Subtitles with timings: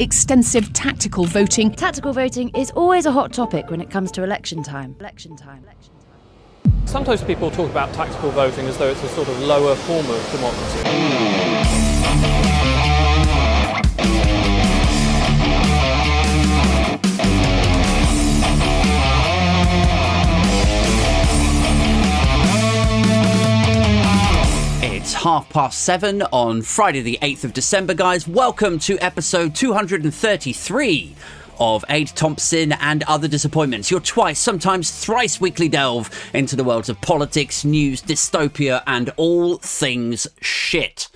[0.00, 1.70] extensive tactical voting.
[1.72, 4.96] Tactical voting is always a hot topic when it comes to election time.
[4.98, 5.62] Election time.
[5.64, 6.86] Election time.
[6.86, 10.32] Sometimes people talk about tactical voting as though it's a sort of lower form of
[10.32, 10.80] democracy.
[25.20, 28.26] Half past seven on Friday, the 8th of December, guys.
[28.26, 31.14] Welcome to episode 233
[31.58, 33.90] of Aid Thompson and Other Disappointments.
[33.90, 39.58] Your twice, sometimes thrice weekly delve into the worlds of politics, news, dystopia, and all
[39.58, 41.08] things shit.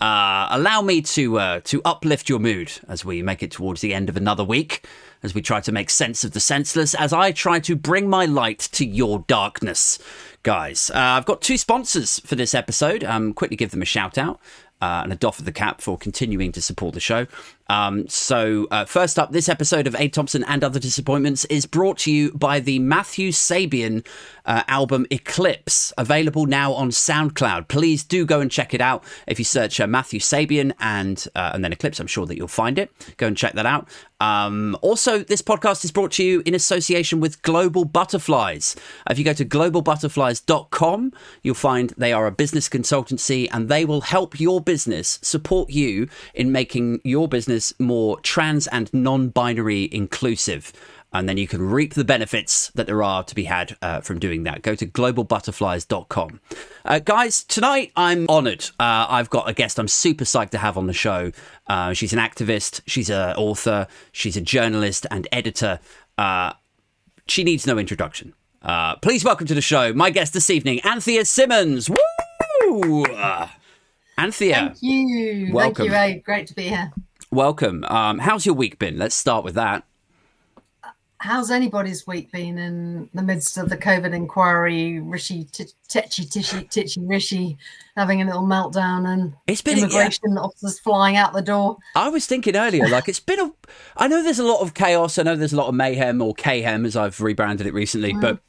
[0.00, 3.92] Uh, allow me to uh, to uplift your mood as we make it towards the
[3.92, 4.86] end of another week,
[5.22, 8.24] as we try to make sense of the senseless, as I try to bring my
[8.24, 9.98] light to your darkness
[10.42, 10.90] guys.
[10.90, 13.04] Uh, I've got two sponsors for this episode.
[13.04, 14.40] Um, quickly give them a shout out.
[14.80, 17.28] Uh, and a doff of the cap for continuing to support the show.
[17.68, 21.98] Um, so, uh, first up, this episode of Aid Thompson and Other Disappointments is brought
[21.98, 24.06] to you by the Matthew Sabian
[24.44, 27.68] uh, album Eclipse, available now on SoundCloud.
[27.68, 29.04] Please do go and check it out.
[29.26, 32.48] If you search uh, Matthew Sabian and uh, and then Eclipse, I'm sure that you'll
[32.48, 32.90] find it.
[33.16, 33.88] Go and check that out.
[34.20, 38.76] Um, also, this podcast is brought to you in association with Global Butterflies.
[39.10, 44.02] If you go to globalbutterflies.com, you'll find they are a business consultancy and they will
[44.02, 50.72] help your business support you in making your business more trans and non binary inclusive
[51.12, 54.18] and then you can reap the benefits that there are to be had uh, from
[54.18, 54.62] doing that.
[54.62, 56.40] Go to globalbutterflies.com.
[56.84, 58.64] Uh, guys, tonight I'm honoured.
[58.80, 61.32] Uh, I've got a guest I'm super psyched to have on the show.
[61.66, 65.80] Uh, she's an activist, she's an author, she's a journalist and editor.
[66.16, 66.54] Uh,
[67.26, 68.32] she needs no introduction.
[68.62, 71.90] Uh, please welcome to the show my guest this evening, Anthea Simmons.
[71.90, 73.04] Woo!
[74.16, 74.54] Anthea.
[74.54, 75.52] Thank you.
[75.52, 75.88] Welcome.
[75.88, 76.22] Thank you, Ray.
[76.24, 76.92] Great to be here.
[77.32, 77.84] Welcome.
[77.86, 78.96] Um, how's your week been?
[78.96, 79.84] Let's start with that
[81.22, 84.98] how's anybody's week been in the midst of the COVID inquiry?
[84.98, 85.44] Rishi
[85.88, 87.56] Tetchy Tishy Titchy Rishi
[87.96, 90.40] having a little meltdown and it's been immigration yeah.
[90.40, 91.76] officers flying out the door.
[91.94, 93.52] I was thinking earlier, like it's been a.
[93.96, 95.16] I know there's a lot of chaos.
[95.16, 98.20] I know there's a lot of mayhem or KHEM as I've rebranded it recently, mm.
[98.20, 98.40] but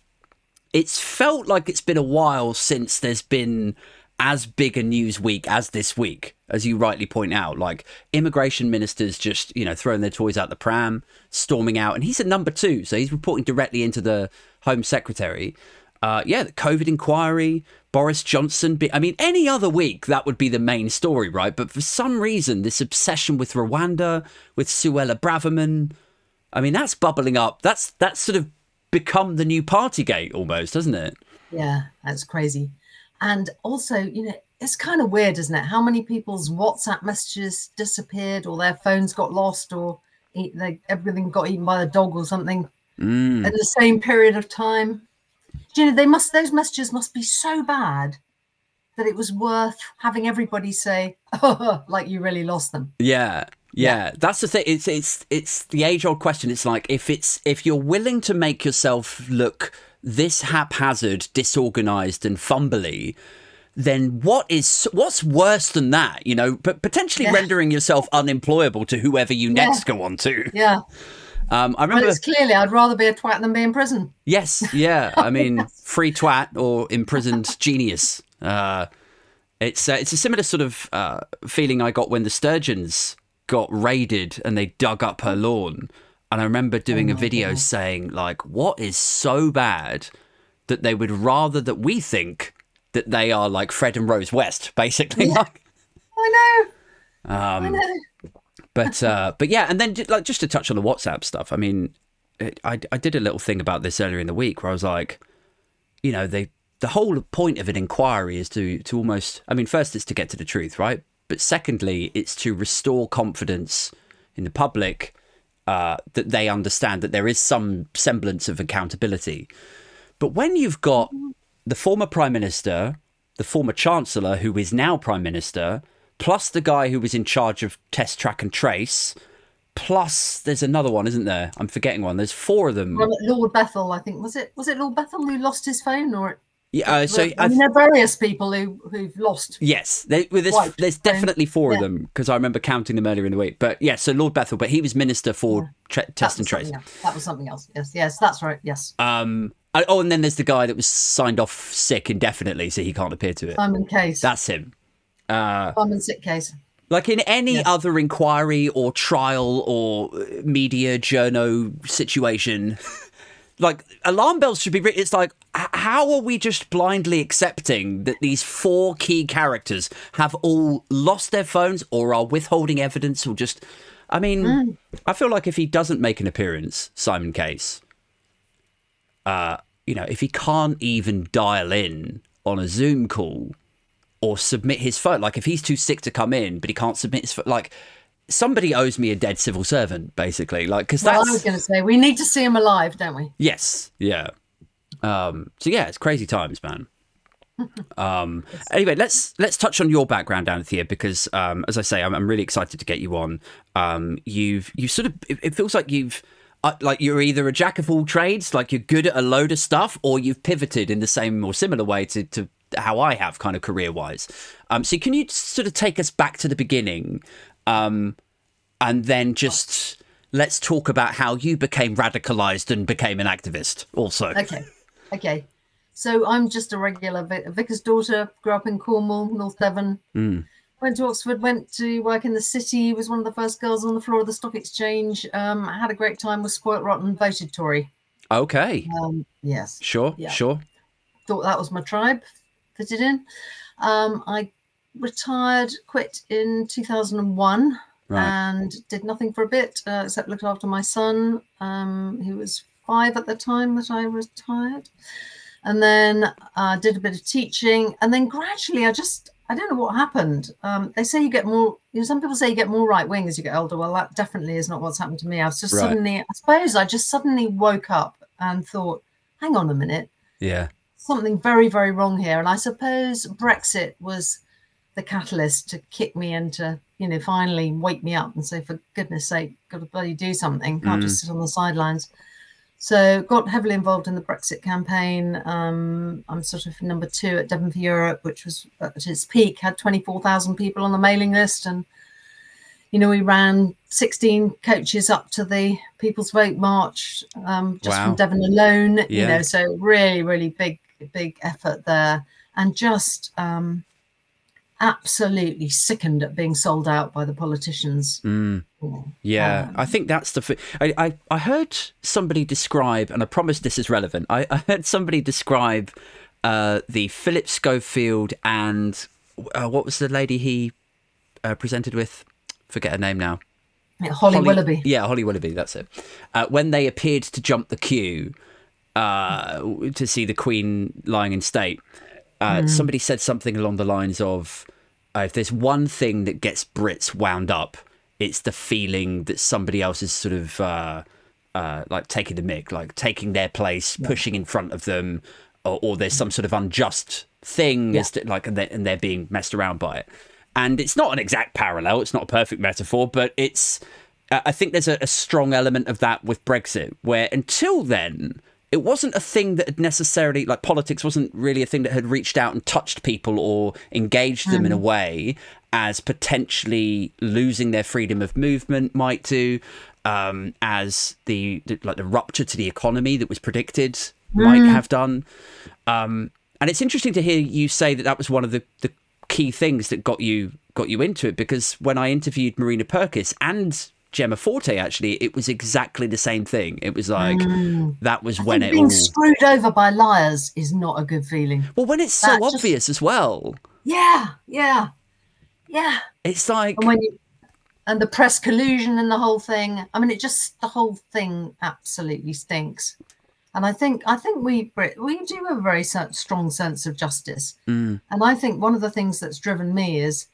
[0.74, 3.76] it's felt like it's been a while since there's been
[4.20, 7.58] as big a news week as this week, as you rightly point out.
[7.58, 11.96] Like immigration ministers just, you know, throwing their toys out the pram, storming out.
[11.96, 12.86] And he's at number two.
[12.86, 14.30] So he's reporting directly into the
[14.62, 15.56] Home Secretary.
[16.02, 17.64] Uh, yeah, the COVID inquiry,
[17.94, 18.78] Boris Johnson.
[18.92, 21.56] I mean, any other week that would be the main story, right?
[21.56, 24.26] But for some reason, this obsession with Rwanda,
[24.56, 25.92] with Suella Braverman,
[26.52, 27.62] I mean, that's bubbling up.
[27.62, 28.50] That's that's sort of
[28.92, 31.16] become the new party gate almost, doesn't it?
[31.52, 32.72] Yeah, that's crazy.
[33.24, 35.64] And also, you know, it's kind of weird, isn't it?
[35.64, 40.00] How many people's WhatsApp messages disappeared or their phones got lost or
[40.36, 42.68] they, everything got eaten by the dog or something
[43.00, 43.06] mm.
[43.06, 45.08] in the same period of time.
[45.76, 48.18] You know, they must those messages must be so bad
[48.98, 52.94] that it was worth having everybody say, oh, like you really lost them.
[53.00, 53.46] Yeah.
[53.76, 54.66] Yeah, that's the thing.
[54.68, 56.52] It's it's it's the age old question.
[56.52, 59.72] It's like if it's if you're willing to make yourself look
[60.04, 63.16] this haphazard, disorganized, and fumbly,
[63.76, 66.26] then what is what's worse than that?
[66.28, 67.32] You know, but potentially yeah.
[67.32, 69.96] rendering yourself unemployable to whoever you next yeah.
[69.96, 70.52] go on to.
[70.54, 70.82] Yeah.
[71.50, 72.06] Um, I remember.
[72.06, 74.14] Well, it's clearly I'd rather be a twat than be in prison.
[74.26, 75.14] Yes, yeah.
[75.18, 78.22] I mean, free twat or imprisoned genius.
[78.42, 78.88] Uh,
[79.60, 83.16] it's uh, it's a similar sort of uh, feeling I got when the Sturgeons
[83.48, 85.90] got raided and they dug up her lawn.
[86.34, 87.60] And I remember doing oh a video God.
[87.60, 90.08] saying, like, what is so bad
[90.66, 92.56] that they would rather that we think
[92.94, 95.28] that they are like Fred and Rose West, basically.
[95.28, 95.46] Yeah.
[96.18, 96.66] I
[97.28, 97.36] know.
[97.36, 98.32] Um, I know.
[98.74, 101.54] but uh, but yeah, and then like just to touch on the WhatsApp stuff.
[101.54, 101.94] I mean,
[102.40, 104.74] it, I I did a little thing about this earlier in the week where I
[104.74, 105.20] was like,
[106.02, 106.50] you know, they
[106.80, 109.44] the whole point of an inquiry is to to almost.
[109.48, 111.04] I mean, first it's to get to the truth, right?
[111.28, 113.92] But secondly, it's to restore confidence
[114.36, 115.14] in the public
[115.68, 119.48] uh, that they understand that there is some semblance of accountability.
[120.20, 121.12] But when you've got
[121.66, 122.98] the former prime minister,
[123.38, 125.82] the former chancellor, who is now prime minister,
[126.18, 129.16] plus the guy who was in charge of test track and trace,
[129.76, 131.52] plus there's another one, isn't there?
[131.58, 132.18] I'm forgetting one.
[132.18, 132.96] There's four of them.
[132.96, 134.52] Lord Bethell, I think was it.
[134.56, 136.40] Was it Lord Bethell who lost his phone, or
[136.74, 139.60] yeah, uh, so I mean, there are various people who who've lost.
[139.62, 141.78] Yes, there, well, there's, there's definitely four yeah.
[141.78, 143.60] of them because I remember counting them earlier in the week.
[143.60, 146.06] But yeah, so Lord Bethell, but he was minister for yeah.
[146.16, 146.72] test and trace.
[147.04, 147.70] That was something else.
[147.76, 148.60] Yes, yes, that's right.
[148.64, 148.96] Yes.
[148.98, 149.54] Um.
[149.88, 153.14] Oh, and then there's the guy that was signed off sick indefinitely, so he can't
[153.14, 153.56] appear to it.
[153.56, 154.22] Simon Case.
[154.22, 154.74] That's him.
[155.30, 156.54] Uh, Simon sick case.
[156.90, 157.64] Like in any Yeah.
[157.66, 160.10] other inquiry or trial or
[160.44, 162.78] media journo situation,
[163.64, 165.02] like alarm bells should be written.
[165.02, 170.86] It's like, how are we just blindly accepting that these four key characters have all
[170.90, 173.66] lost their phones or are withholding evidence or just.
[174.10, 174.78] I mean,
[175.08, 177.82] I feel like if he doesn't make an appearance, Simon Case,
[179.26, 179.58] uh,
[179.88, 183.56] you know, if he can't even dial in on a Zoom call
[184.22, 186.98] or submit his phone, like if he's too sick to come in, but he can't
[186.98, 187.74] submit his phone, like
[188.30, 190.68] somebody owes me a dead civil servant, basically.
[190.68, 191.16] Like, because Well.
[191.16, 193.32] I was going to say we need to see him alive, don't we?
[193.38, 194.28] Yes, yeah.
[195.02, 196.88] Um, so yeah, it's crazy times, man.
[197.98, 202.16] Um, anyway, let's let's touch on your background, Anthea, because um, as I say, I'm,
[202.16, 203.40] I'm really excited to get you on.
[203.76, 206.24] Um, you've you sort of it, it feels like you've
[206.64, 209.52] uh, like you're either a jack of all trades, like you're good at a load
[209.52, 213.14] of stuff, or you've pivoted in the same or similar way to to how I
[213.14, 214.28] have kind of career wise.
[214.72, 217.22] Um, so can you sort of take us back to the beginning,
[217.68, 218.16] um,
[218.82, 220.02] and then just
[220.32, 224.30] let's talk about how you became radicalized and became an activist also.
[224.30, 224.66] Okay.
[225.14, 225.46] Okay.
[225.94, 230.00] So I'm just a regular vic- vicar's daughter, grew up in Cornwall, North Devon.
[230.82, 233.86] Went to Oxford, went to work in the city, was one of the first girls
[233.86, 235.26] on the floor of the stock exchange.
[235.34, 237.94] Um, had a great time, was spoilt rotten, voted Tory.
[238.32, 238.90] Okay.
[239.02, 239.78] Um, yes.
[239.82, 240.30] Sure, Yeah.
[240.30, 240.60] sure.
[241.28, 242.22] thought that was my tribe,
[242.76, 243.24] fitted in.
[243.78, 244.52] Um, I
[245.00, 247.80] retired, quit in 2001,
[248.10, 248.22] Right.
[248.28, 252.64] and did nothing for a bit uh, except looked after my son, um, who was
[252.86, 254.90] five at the time that I retired.
[255.64, 259.70] And then uh, did a bit of teaching, and then gradually I just I don't
[259.72, 260.52] know what happened.
[260.64, 261.78] Um, they say you get more.
[261.94, 263.78] You know, some people say you get more right wing as you get older.
[263.78, 265.40] Well, that definitely is not what's happened to me.
[265.42, 265.80] I was just Right.
[265.82, 269.04] suddenly, I suppose, I just suddenly woke up and thought,
[269.40, 270.10] "Hang on a minute,
[270.42, 270.68] Yeah.
[270.98, 272.40] something very, very wrong here.
[272.40, 274.40] And I suppose Brexit was
[274.96, 278.80] the catalyst to kick me into, you know, finally wake me up and say, for
[278.94, 280.80] goodness sake, got to bloody do something.
[280.82, 282.10] Can't just sit on the sidelines.
[282.78, 285.42] So got heavily involved in the Brexit campaign.
[285.46, 289.60] Um, I'm sort of number two at Devon for Europe, which was at its peak,
[289.60, 291.66] had 24,000 people on the mailing list.
[291.66, 291.86] And,
[292.92, 298.08] you know, we ran 16 coaches up to the People's Vote March um, just Wow.
[298.08, 299.00] from Devon alone.
[299.10, 300.80] You know, so really, really big,
[301.14, 302.26] big effort there.
[302.58, 303.84] And just um,
[304.80, 308.22] absolutely sickened at being sold out by the politicians.
[308.24, 308.64] Mm,
[309.22, 309.68] yeah.
[309.70, 310.42] Um, I think that's the.
[310.42, 314.26] Fi- I, I I heard somebody describe, and I promise this is relevant.
[314.30, 315.92] I, I heard somebody describe
[316.44, 319.08] uh, the Philip Schofield and
[319.56, 320.72] uh, what was the lady he
[321.44, 322.26] uh, presented with?
[322.68, 323.40] Forget her name now.
[324.02, 324.82] Yeah, Holly, Willoughby.
[324.84, 325.52] Yeah, Holly Willoughby.
[325.52, 325.88] That's it.
[326.34, 328.34] Uh, when they appeared to jump the queue
[328.96, 329.60] uh,
[329.96, 331.80] to see the Queen lying in state,
[332.44, 334.66] uh, somebody said something along the lines of,
[335.16, 337.78] uh, "If there's one thing that gets Brits wound up,
[338.20, 341.04] it's the feeling that somebody else is sort of uh,
[341.56, 345.22] uh, like taking the mick, like taking their place, pushing in front of them,
[345.64, 348.98] or, or there's some sort of unjust thing, as to, like, and they're, and they're
[348.98, 350.10] being messed around by it."
[350.56, 353.80] And it's not an exact parallel; it's not a perfect metaphor, but it's.
[354.32, 358.42] uh, I think there's a, a strong element of that with Brexit, where until then,
[358.74, 362.08] it wasn't a thing that had necessarily, like politics wasn't really a thing that had
[362.08, 365.36] reached out and touched people or engaged them in a way
[365.72, 369.60] as potentially losing their freedom of movement might do,
[370.06, 374.00] um, as the, the like the rupture to the economy that was predicted
[374.34, 375.24] might have done.
[375.86, 378.92] Um, and it's interesting to hear you say that that was one of the, the
[379.28, 383.36] key things that got you got you into it because when I interviewed Marina Purkiss
[383.40, 386.80] and Gemma Forte, actually, it was exactly the same thing.
[386.82, 387.40] It was like
[388.02, 391.26] that was I when it being all screwed over by liars is not a good
[391.26, 391.64] feeling.
[391.76, 393.56] well when it's so just- obvious as well.
[393.84, 394.90] Yeah, yeah,
[395.68, 396.00] yeah.
[396.24, 397.20] It's like And when you
[397.88, 399.86] and the press collusion and the whole thing.
[399.94, 402.96] I mean, it just the whole thing absolutely stinks.
[403.56, 406.96] And I think I think we Brit we do have a very strong sense of
[406.96, 407.56] justice.
[407.68, 408.02] Mm.
[408.10, 410.28] And I think one of the things that's driven me is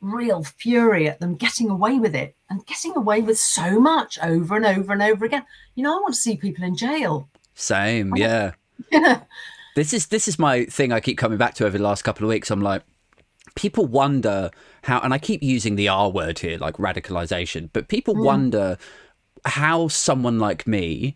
[0.00, 4.56] real fury at them getting away with it and getting away with so much over
[4.56, 5.44] and over and over again.
[5.74, 7.28] You know, I want to see people in jail.
[7.54, 8.52] same, yeah.
[8.90, 9.22] Yeah.
[9.76, 12.24] This is this is my thing I keep coming back to over the last couple
[12.24, 12.50] of weeks.
[12.50, 12.82] I'm like,
[13.54, 14.50] people wonder
[14.82, 18.24] how, and I keep using the R word here, like radicalization, but people mm.
[18.24, 18.78] wonder
[19.44, 21.14] how someone like me,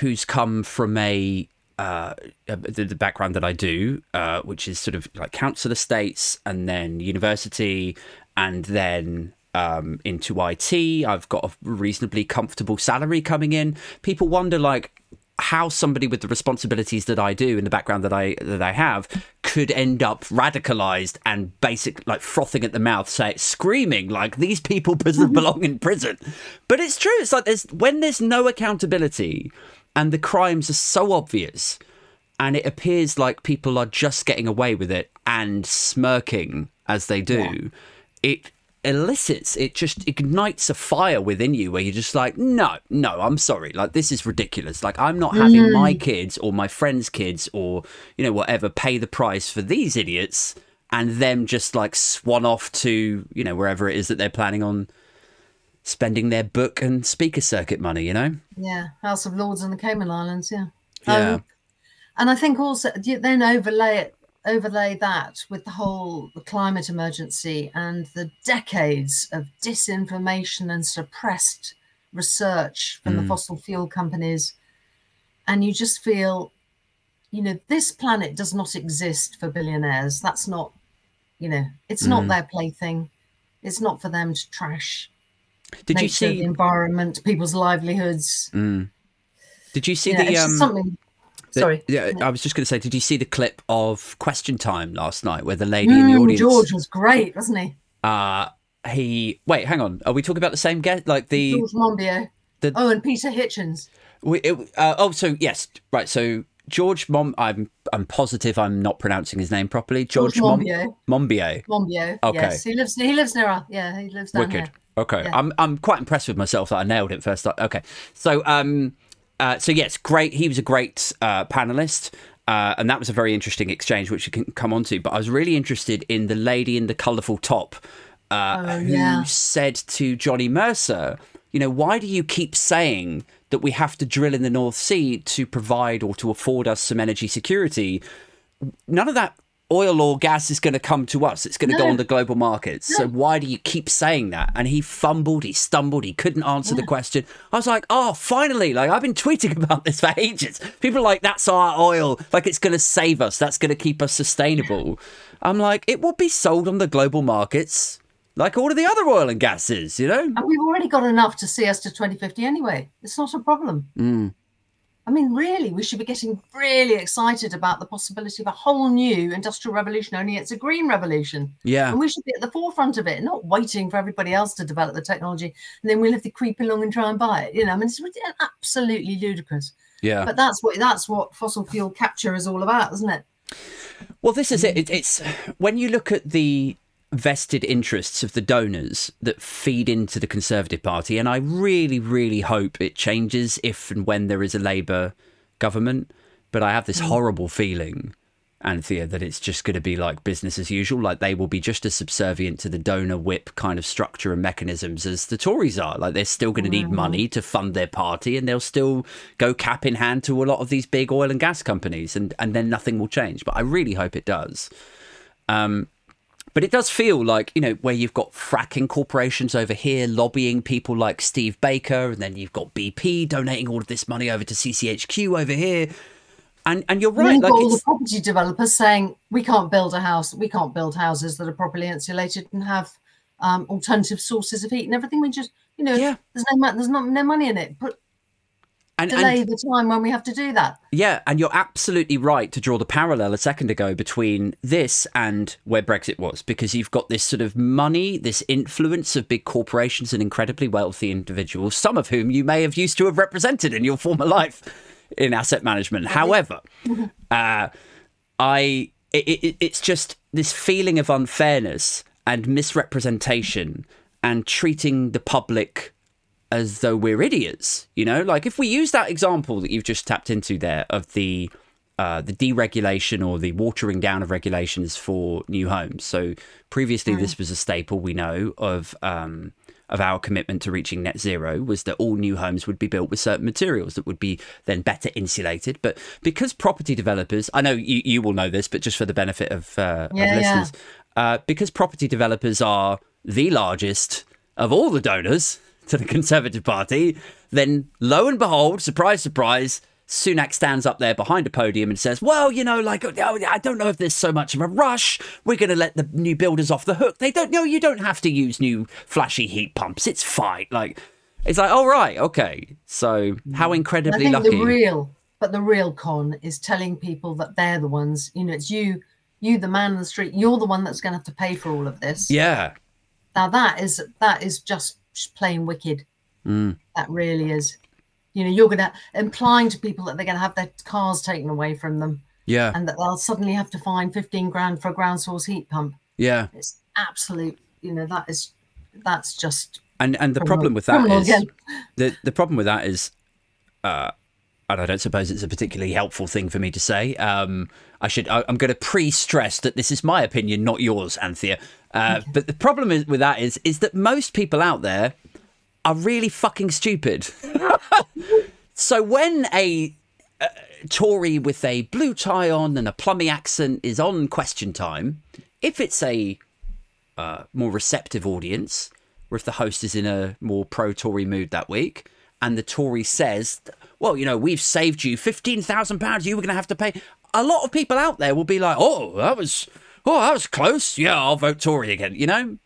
[0.00, 2.14] who's come from a uh,
[2.46, 6.68] the, the background that I do, uh, which is sort of like council estates and
[6.68, 7.96] then university
[8.36, 10.72] and then um, into IT.
[10.72, 13.76] I've got a reasonably comfortable salary coming in.
[14.02, 15.02] People wonder like
[15.38, 18.72] how somebody with the responsibilities that I do in the background that I that I
[18.72, 19.06] have
[19.42, 24.60] could end up radicalized and basic like frothing at the mouth, say screaming like these
[24.60, 26.16] people belong in prison.
[26.68, 27.12] But it's true.
[27.18, 29.52] It's like there's when there's no accountability
[29.96, 31.78] and the crimes are so obvious
[32.38, 37.22] and it appears like people are just getting away with it and smirking as they
[37.22, 37.70] do,
[38.22, 38.52] it
[38.84, 43.38] elicits, it just ignites a fire within you where you're just like, no, no, I'm
[43.38, 43.72] sorry.
[43.72, 44.84] Like, this is ridiculous.
[44.84, 45.72] Like, I'm not having mm.
[45.72, 47.82] my kids or my friends' kids or,
[48.16, 50.54] you know, whatever pay the price for these idiots
[50.92, 54.62] and them just like swan off to, you know, wherever it is that they're planning
[54.62, 54.88] on
[55.86, 58.34] spending their book and speaker circuit money, you know?
[58.56, 60.50] Yeah, House of Lords and the Cayman Islands.
[60.50, 60.66] Yeah.
[61.06, 61.34] Yeah.
[61.34, 61.44] Um,
[62.18, 64.14] and I think also then overlay it,
[64.44, 71.76] overlay that with the whole the climate emergency and the decades of disinformation and suppressed
[72.12, 74.54] research from the fossil fuel companies,
[75.46, 76.50] and you just feel,
[77.30, 80.20] you know, this planet does not exist for billionaires.
[80.20, 80.72] That's not,
[81.38, 83.10] you know, it's not their plaything.
[83.62, 85.10] It's not for them to trash
[85.84, 86.38] Did you see?
[86.40, 88.50] the environment, people's livelihoods.
[88.52, 90.56] Did you see Yeah, the um?
[90.58, 90.96] something.
[91.52, 91.82] the- Sorry.
[91.88, 94.94] yeah, I was just going to say, did you see the clip of Question Time
[94.94, 96.40] last night where the lady in the Mm, audience?
[96.40, 97.76] George was great, wasn't he?
[98.04, 98.48] Uh,
[98.88, 100.00] he wait, hang on.
[100.06, 101.06] Are we talking about the same guest?
[101.08, 102.28] Like the George Monbiot.
[102.60, 103.88] the- oh, and Peter Hitchens.
[104.22, 106.08] we, it, uh, oh, so yes, right.
[106.08, 110.04] So George Mom, I'm I'm positive I'm not pronouncing his name properly.
[110.04, 110.94] George, George Mom- Monbiot.
[111.08, 111.64] Monbiot.
[111.66, 112.18] Monbiot.
[112.22, 112.38] Okay.
[112.38, 112.94] Yes, he lives.
[112.94, 113.48] He lives near.
[113.48, 113.64] us.
[113.68, 114.68] Yeah, he lives down Wicked.
[114.68, 114.72] here.
[114.98, 115.36] Okay, Yeah.
[115.36, 117.44] I'm I'm quite impressed with myself that I nailed it first.
[117.44, 117.54] time.
[117.58, 117.82] Okay,
[118.14, 118.94] so um,
[119.40, 120.32] uh, so yes, great.
[120.32, 122.10] He was a great uh, panelist.
[122.48, 125.00] Uh, and that was a very interesting exchange, which we can come on to.
[125.00, 127.74] But I was really interested in the lady in the colourful top
[128.30, 129.24] uh, Oh, who yeah.
[129.24, 131.18] said to Johnny Mercer,
[131.50, 134.76] you know, why do you keep saying that we have to drill in the North
[134.76, 138.00] Sea to provide or to afford us some energy security?
[138.86, 139.36] None of that
[139.72, 141.44] oil or gas is going to come to us.
[141.44, 142.94] It's going to go on the global markets.
[142.94, 144.52] So why do you keep saying that?
[144.54, 147.24] And he fumbled, he stumbled, he couldn't answer the question.
[147.52, 148.72] I was like, oh, finally!
[148.74, 150.60] Like I've been tweeting about this for ages.
[150.80, 152.20] People are like, that's our oil.
[152.32, 153.38] Like it's going to save us.
[153.38, 154.98] That's going to keep us sustainable.
[155.42, 158.00] I'm like, it will be sold on the global markets.
[158.36, 160.20] Like all of the other oil and gases, you know?
[160.20, 162.90] And we've already got enough to see us to 2050 anyway.
[163.02, 163.88] It's not a problem.
[163.98, 164.34] Mm.
[165.08, 168.88] I mean, really, we should be getting really excited about the possibility of a whole
[168.88, 170.16] new industrial revolution.
[170.16, 171.54] Only it's a green revolution.
[171.62, 171.90] Yeah.
[171.90, 174.64] And we should be at the forefront of it, not waiting for everybody else to
[174.64, 177.54] develop the technology, and then we'll have to creep along and try and buy it.
[177.54, 178.00] You know, I mean, it's
[178.40, 179.72] absolutely ludicrous.
[180.02, 180.24] Yeah.
[180.24, 183.24] But that's what that's what fossil fuel capture is all about, isn't it?
[184.22, 184.76] Well, this is it.
[184.76, 184.90] it.
[184.90, 185.20] It's
[185.58, 186.76] when you look at the
[187.18, 192.40] vested interests of the donors that feed into the Conservative Party, and I really, really
[192.40, 195.14] hope it changes if and when there is a Labour
[195.58, 196.10] government.
[196.52, 198.14] But I have this horrible feeling,
[198.62, 201.02] Anthea, that it's just going to be like business as usual.
[201.02, 204.40] Like they will be just as subservient to the donor whip kind of structure and
[204.40, 205.98] mechanisms as the Tories are.
[205.98, 209.04] Like they're still going to need money to fund their party, and they'll still
[209.38, 212.32] go cap in hand to a lot of these big oil and gas companies, and
[212.38, 213.44] and then nothing will change.
[213.44, 214.70] But I really hope it does.
[215.48, 215.88] Um,
[216.56, 220.62] but it does feel like, you know, where you've got fracking corporations over here lobbying
[220.62, 224.42] people like Steve Baker, and then you've got BP donating all of this money over
[224.42, 225.88] to CCHQ over here.
[226.64, 229.92] And and you're right, you've like got all the property developers saying we can't build
[229.92, 232.90] a house, we can't build houses that are properly insulated and have
[233.40, 235.20] um, alternative sources of heat and everything.
[235.20, 236.16] We just, you know, Yeah.
[236.32, 237.78] there's no there's not no money in it.
[237.78, 238.00] Put
[238.98, 240.78] and, delay and the time when we have to do that.
[240.90, 245.56] yeah, and you're absolutely right to draw the parallel a second ago between this and
[245.64, 250.12] where Brexit was, because you've got this sort of money, this influence of big corporations
[250.12, 253.84] and incredibly wealthy individuals, some of whom you may have used to have represented in
[253.84, 254.62] your former life
[255.16, 256.06] in asset management.
[256.06, 256.60] However,
[257.30, 257.68] uh,
[258.38, 263.86] I it, it, it's just this feeling of unfairness and misrepresentation
[264.22, 265.94] and treating the public
[266.50, 267.88] as though we're idiots.
[267.96, 271.12] You know, like if we use that example that you've just tapped into there of
[271.12, 271.50] the
[271.98, 276.04] uh, the deregulation or the watering down of regulations for new homes.
[276.04, 276.34] So
[276.68, 278.94] previously, this was a staple we know of.
[279.02, 279.52] Um,
[279.88, 283.08] of our commitment to reaching net zero was that all new homes would be built
[283.08, 285.78] with certain materials that would be then better insulated.
[285.80, 289.14] But because property developers, I know you, you will know this, but just for the
[289.14, 290.36] benefit of, uh, Yeah, of yeah.
[290.36, 290.72] listeners,
[291.14, 294.24] uh, because property developers are the largest
[294.56, 297.16] of all the donors to the Conservative Party,
[297.50, 302.22] then lo and behold, surprise, surprise, Sunak stands up there behind a podium and says,
[302.22, 305.18] Well, you know, like, oh, I don't know if there's so much of a rush.
[305.44, 307.18] We're going to let the new builders off the hook.
[307.18, 310.06] They don't know you don't have to use new flashy heat pumps.
[310.06, 310.66] It's fine.
[310.70, 311.00] Like,
[311.44, 312.76] it's like, all right, okay.
[312.86, 313.72] So, how mm.
[313.72, 314.50] I incredibly think lucky.
[314.50, 318.30] the real, but the real con is telling people that they're the ones.
[318.34, 319.00] You know, it's you
[319.40, 321.54] you, the man in the street, you're the one that's going to have to pay
[321.54, 322.30] for all of this.
[322.30, 322.74] Yeah.
[323.34, 324.98] Now that is that is just
[325.34, 326.04] plain wicked.
[326.46, 326.78] Mm.
[326.94, 327.76] That really is.
[328.34, 331.22] You know, you're going to implying to people that they're going to have their cars
[331.22, 332.72] taken away from them, Yeah.
[332.74, 335.94] and that they'll suddenly have to find 15 grand for a ground source heat pump.
[336.18, 336.48] Yeah.
[336.52, 337.58] It's absolute.
[337.80, 338.52] You know, that is
[339.04, 341.46] that's just And and the problem with that is again.
[341.96, 343.10] the the problem with that is,
[343.84, 344.10] uh,
[344.68, 347.14] and I don't suppose it's a particularly helpful thing for me to say.
[347.16, 347.68] Um,
[348.00, 348.28] I should.
[348.28, 351.58] I, I'm going to pre-stress that this is my opinion, not yours, Anthea.
[351.96, 355.14] Uh, But the problem is, with that is, is that most people out there
[355.84, 357.24] are really fucking stupid.
[358.74, 359.94] so when a
[360.40, 360.48] uh,
[360.90, 365.22] Tory with a blue tie on and a plummy accent is on Question Time,
[365.62, 366.38] if it's a
[367.16, 368.90] uh, more receptive audience,
[369.30, 372.10] or if the host is in a more pro Tory mood that week,
[372.42, 373.60] and the Tory says,
[373.98, 376.26] "Well, you know, we've saved you fifteen thousand pounds.
[376.26, 377.00] You were going to have to pay."
[377.32, 379.68] A lot of people out there will be like, "Oh, that was,
[380.06, 380.96] oh, that was close.
[380.96, 382.58] Yeah, I'll vote Tory again." You know?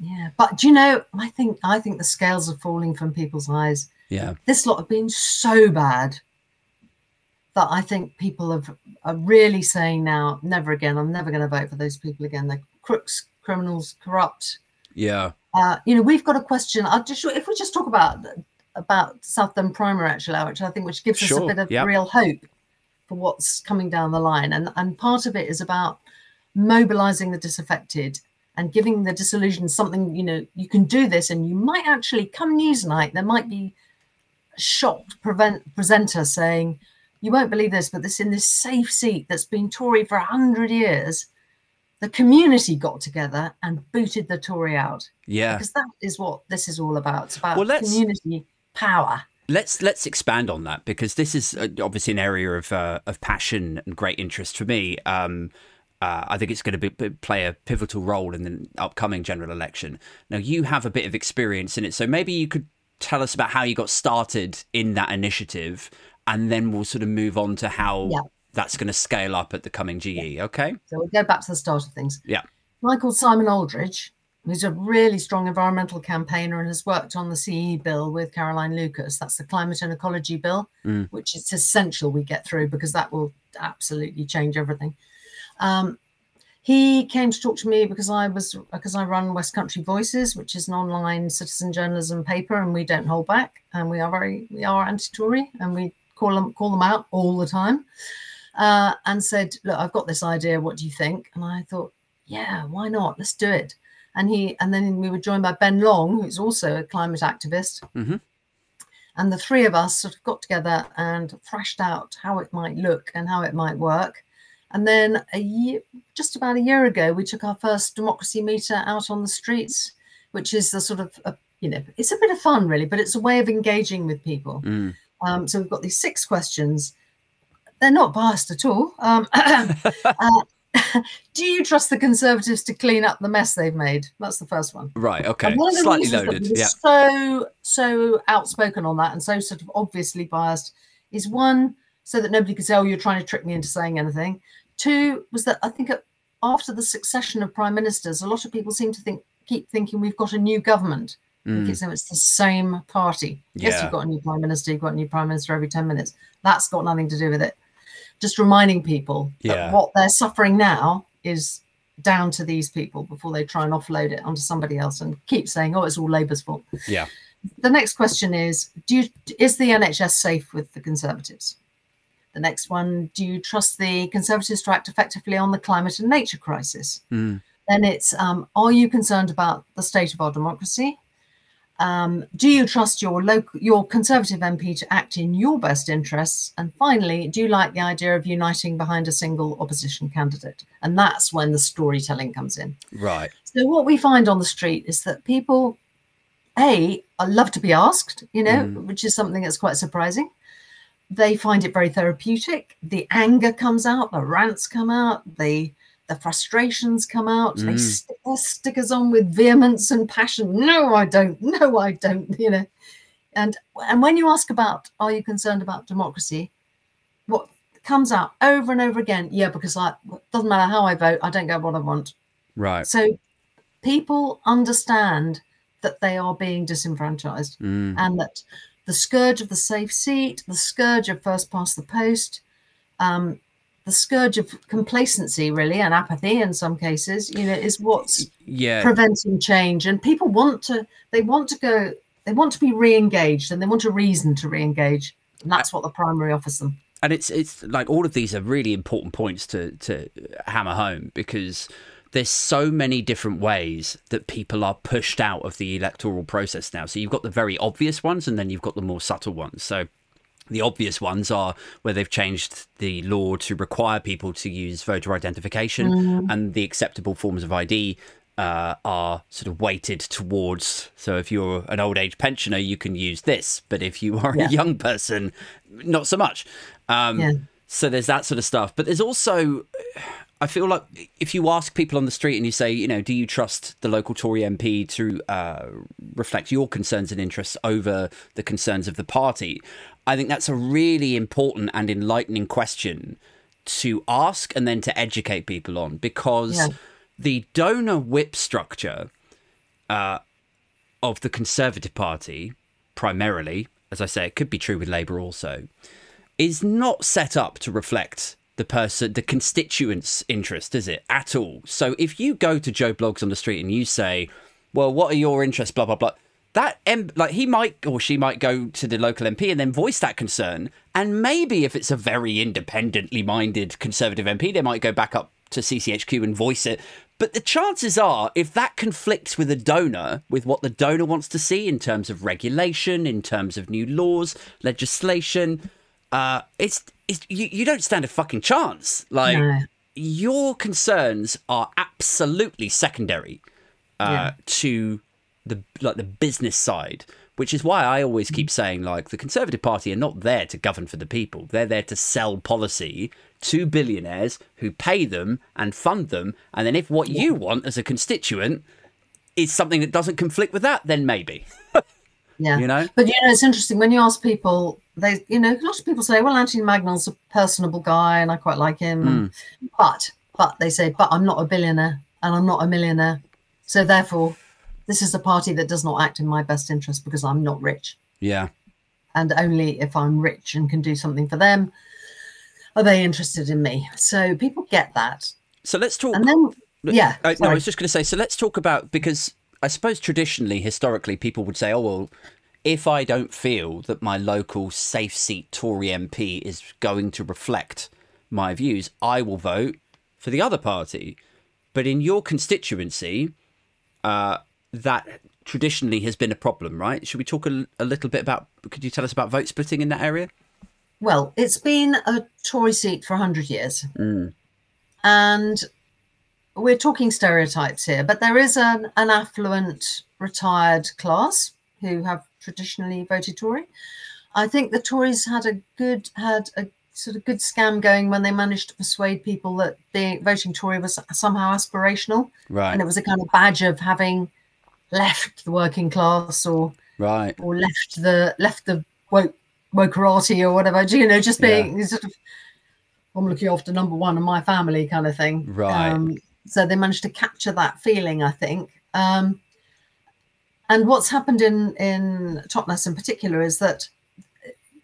[0.00, 0.30] yeah.
[0.36, 1.04] But do you know?
[1.14, 3.88] I think I think the scales are falling from people's eyes.
[4.08, 6.20] Yeah, this lot have been so bad
[7.54, 8.70] that I think people have
[9.04, 10.98] are really saying now, never again.
[10.98, 12.46] I'm never going to vote for those people again.
[12.46, 14.58] They're crooks, criminals, corrupt.
[14.94, 16.86] yeah, Uh, you know, we've got a question.
[16.86, 18.18] I just if we just talk about
[18.74, 21.84] about South Devon Primary actually, which I think which gives us a bit of yeah.
[21.84, 22.44] real hope
[23.08, 26.00] for what's coming down the line, and and part of it is about
[26.56, 28.18] mobilizing the disaffected
[28.56, 30.16] and giving the disillusioned something.
[30.16, 33.12] You know, you can do this, and you might actually come Newsnight.
[33.12, 33.74] There might be
[34.56, 36.80] a shocked prevent, presenter saying.
[37.22, 40.24] You won't believe this, but this in this safe seat that's been Tory for a
[40.24, 41.26] hundred years,
[42.00, 45.54] the community got together and booted the Tory out yeah.
[45.56, 47.24] because that is what this is all about.
[47.24, 49.22] It's about Well, let's- community power.
[49.48, 53.20] Let's let's expand on that because this is uh, obviously an area of uh, of
[53.20, 54.98] passion and great interest for me.
[55.06, 55.52] Um,
[56.06, 59.50] uh, I think it's going to be, play a pivotal role in the upcoming general
[59.50, 59.98] election.
[60.30, 62.66] Now, you have a bit of experience in it, so maybe you could
[63.00, 65.90] tell us about how you got started in that initiative,
[66.26, 68.20] and then we'll sort of move on to how Yeah.
[68.52, 70.38] that's going to scale up at the coming GE.
[70.38, 70.74] Okay?
[70.86, 72.20] So we'll go back to the start of things.
[72.24, 72.42] Yeah.
[72.82, 74.12] Michael Simon Aldridge,
[74.44, 78.76] who's a really strong environmental campaigner and has worked on the CE bill with Caroline
[78.76, 79.18] Lucas.
[79.18, 81.08] That's the climate and ecology bill, Mm.
[81.10, 84.94] which is essential we get through because that will absolutely change everything.
[85.60, 85.98] Um,
[86.62, 90.34] he came to talk to me because I was because I run West Country Voices,
[90.34, 94.10] which is an online citizen journalism paper, and we don't hold back, and we are
[94.10, 97.84] very we are anti-Tory, and we call them call them out all the time.
[98.56, 100.60] Uh, and said, "Look, I've got this idea.
[100.60, 101.92] What do you think?" And I thought,
[102.26, 103.18] "Yeah, why not?
[103.18, 103.76] Let's do it."
[104.16, 107.82] And he and then we were joined by Ben Long, who's also a climate activist.
[107.94, 108.20] Mhm.
[109.16, 112.76] And the three of us sort of got together and thrashed out how it might
[112.76, 114.24] look and how it might work.
[114.72, 115.80] And then a year,
[116.14, 119.92] just about a year ago, we took our first democracy meter out on the streets,
[120.32, 123.00] which is the sort of, a, you know, it's a bit of fun really, but
[123.00, 124.62] it's a way of engaging with people.
[124.64, 124.94] Mm.
[125.26, 126.94] Um, so we've got these six questions.
[127.80, 128.94] They're not biased at all.
[128.98, 129.72] Um, uh,
[131.34, 134.06] do you trust the Conservatives to clean up the mess they've made?
[134.18, 134.90] That's the first one.
[134.94, 135.24] Right.
[135.24, 135.54] Okay.
[135.54, 136.46] One Slightly loaded.
[136.56, 136.66] Yeah.
[136.66, 140.74] So so outspoken on that and so sort of obviously biased
[141.12, 141.74] is one
[142.06, 144.40] so that nobody could say, "Oh, you're trying to trick me into saying anything."
[144.76, 145.90] Two was that I think
[146.42, 150.00] after the succession of prime ministers, a lot of people seem to think keep thinking
[150.00, 151.16] we've got a new government.
[151.46, 151.64] Mm.
[151.64, 153.42] Because it's the same party.
[153.54, 153.82] Yes, Yeah.
[153.84, 154.72] you've got a new prime minister.
[154.72, 156.14] You've got a new prime minister every ten minutes.
[156.42, 157.56] That's got nothing to do with it.
[158.20, 159.54] Just reminding people Yeah.
[159.54, 161.60] that what they're suffering now is
[162.02, 165.48] down to these people before they try and offload it onto somebody else and keep
[165.48, 167.06] saying, "Oh, it's all Labour's fault." Yeah.
[167.58, 171.56] The next question is: Do you, is the NHS safe with the Conservatives?
[172.36, 176.10] The next one: Do you trust the Conservatives to act effectively on the climate and
[176.10, 177.00] nature crisis?
[177.10, 177.40] Mm.
[177.66, 180.98] Then it's: um, Are you concerned about the state of our democracy?
[181.78, 186.52] Um, do you trust your local, your Conservative MP to act in your best interests?
[186.58, 190.62] And finally, do you like the idea of uniting behind a single opposition candidate?
[190.82, 192.76] And that's when the storytelling comes in.
[192.92, 193.30] Right.
[193.44, 195.78] So what we find on the street is that people,
[196.58, 198.84] a, I love to be asked, you know, Mm.
[198.84, 200.28] which is something that's quite surprising.
[201.10, 202.76] They find it very therapeutic.
[202.82, 205.72] The anger comes out, the rants come out, the
[206.08, 207.56] the frustrations come out.
[207.56, 207.80] They Mm.
[207.80, 210.52] stick their stickers on with vehemence and passion.
[210.54, 211.36] No, I don't.
[211.42, 212.28] No, I don't.
[212.38, 212.66] You know,
[213.34, 213.56] and
[213.88, 216.50] and when you ask about, are you concerned about democracy?
[217.26, 217.48] What
[217.82, 219.28] comes out over and over again?
[219.32, 219.94] Yeah, because I
[220.32, 222.14] doesn't matter how I vote, I don't get what I want.
[222.56, 222.86] Right.
[222.86, 223.18] So
[223.82, 225.40] people understand
[225.82, 227.94] that they are being disenfranchised Mm.
[227.98, 228.42] and that
[228.86, 232.40] the scourge of the safe seat, the scourge of first past the post,
[233.00, 233.40] um,
[233.84, 238.82] the scourge of complacency, really, and apathy in some cases, you know, is what's Yeah.
[238.82, 239.86] preventing change.
[239.86, 241.92] And people want to, they want to go,
[242.24, 245.14] they want to be re-engaged, and they want a reason to re-engage.
[245.42, 246.78] And that's what the primary offers them.
[247.02, 250.08] and it's it's like all of these are really important points to to
[250.46, 251.68] hammer home because
[252.12, 256.86] there's so many different ways that people are pushed out of the electoral process now.
[256.86, 259.62] So you've got the very obvious ones, and then you've got the more subtle ones.
[259.62, 259.88] So
[260.48, 265.12] the obvious ones are where they've changed the law to require people to use voter
[265.12, 267.96] identification, and the acceptable forms of ID
[268.38, 270.90] uh, are sort of weighted towards.
[270.94, 274.34] So if you're an old age pensioner, you can use this, but if you are
[274.36, 274.46] Yeah.
[274.46, 275.32] a young person,
[275.68, 276.46] not so much.
[276.88, 277.32] Um, Yeah.
[277.66, 279.66] So there's that sort of stuff, but there's also.
[280.40, 280.82] I feel like
[281.18, 283.80] if you ask people on the street and you say, you know, do you trust
[283.80, 285.66] the local Tory MP to uh,
[286.14, 289.62] reflect your concerns and interests over the concerns of the party?
[290.06, 293.16] I think that's a really important and enlightening question
[293.64, 296.68] to ask and then to educate people on because Yeah.
[297.18, 299.10] the donor whip structure
[299.88, 300.18] uh,
[301.02, 302.52] of the Conservative Party,
[302.94, 305.66] primarily, as I say, it could be true with Labour also,
[306.36, 311.62] is not set up to reflect the person, the constituents' interest, is it at all?
[311.66, 314.28] So if you go to Joe Bloggs on the street and you say,
[314.72, 316.12] "Well, what are your interests?" blah blah blah.
[316.54, 319.72] That M- like he might or she might go to the local MP and then
[319.72, 324.80] voice that concern, and maybe if it's a very independently minded Conservative MP, they might
[324.80, 326.80] go back up to CCHQ and voice it.
[327.18, 331.28] But the chances are, if that conflicts with a donor, with what the donor wants
[331.28, 335.70] to see in terms of regulation, in terms of new laws, legislation,
[336.12, 339.06] uh, it's, it's you, you don't stand a fucking chance.
[339.10, 339.60] Like No.
[339.94, 343.40] your concerns are absolutely secondary
[344.00, 344.32] uh, Yeah.
[344.46, 345.00] to
[345.44, 347.04] the like the business side,
[347.36, 350.56] which is why I always keep saying like the Conservative Party are not there to
[350.58, 351.46] govern for the people.
[351.50, 353.10] They're there to sell policy
[353.42, 356.34] to billionaires who pay them and fund them.
[356.54, 358.64] And then if what you want as a constituent
[359.36, 361.44] is something that doesn't conflict with that, then maybe.
[362.38, 362.58] Yeah.
[362.58, 362.86] You know?
[362.94, 366.02] But you know, it's interesting when you ask people, they you know, lots of people
[366.02, 369.30] say, Well, Anthony Mangnall's a personable guy and I quite like him.
[369.78, 373.20] But but they say, But I'm not a billionaire and I'm not a millionaire.
[373.66, 374.36] So therefore,
[374.86, 377.60] this is a party that does not act in my best interest because I'm not
[377.60, 377.96] rich.
[378.20, 378.48] Yeah.
[379.14, 381.72] And only if I'm rich and can do something for them
[382.76, 383.88] are they interested in me.
[383.96, 385.32] So people get that.
[385.64, 386.14] So let's talk.
[386.14, 386.52] And then
[386.84, 387.16] yeah.
[387.24, 388.02] Uh, no, I was just going to say.
[388.02, 392.10] So let's talk about because I suppose traditionally, historically, people would say, "Oh well,
[392.64, 397.88] if I don't feel that my local safe seat Tory MP is going to reflect
[398.30, 399.76] my views, I will vote
[400.16, 401.16] for the other party."
[401.72, 403.32] But in your constituency,
[404.02, 404.38] uh,
[404.72, 407.06] that traditionally has been a problem, right?
[407.06, 408.48] Should we talk a, a little bit about?
[408.70, 410.28] Could you tell us about vote splitting in that area?
[411.00, 413.84] Well, it's been a Tory seat for 100 years.
[415.04, 415.58] And
[416.56, 423.04] we're talking stereotypes here, but there is an, an affluent retired class who have traditionally
[423.04, 423.64] voted Tory.
[424.34, 428.22] I think the Tories had a good, had a sort of good scam going when
[428.22, 432.86] they managed to persuade people that the voting Tory was somehow aspirational Right, and it
[432.86, 434.30] was a kind of badge of having
[434.90, 439.34] left the working class or right, or left the left the woke
[439.74, 440.82] wokerati or whatever.
[440.82, 442.12] You know, just being sort of
[443.14, 445.52] I'm looking after number one in my family kind of thing.
[445.52, 445.90] Right.
[445.90, 446.16] Um,
[446.46, 448.70] so they managed to capture that feeling, I think.
[448.94, 449.40] Um,
[450.68, 453.88] and what's happened in in Totnes in particular is that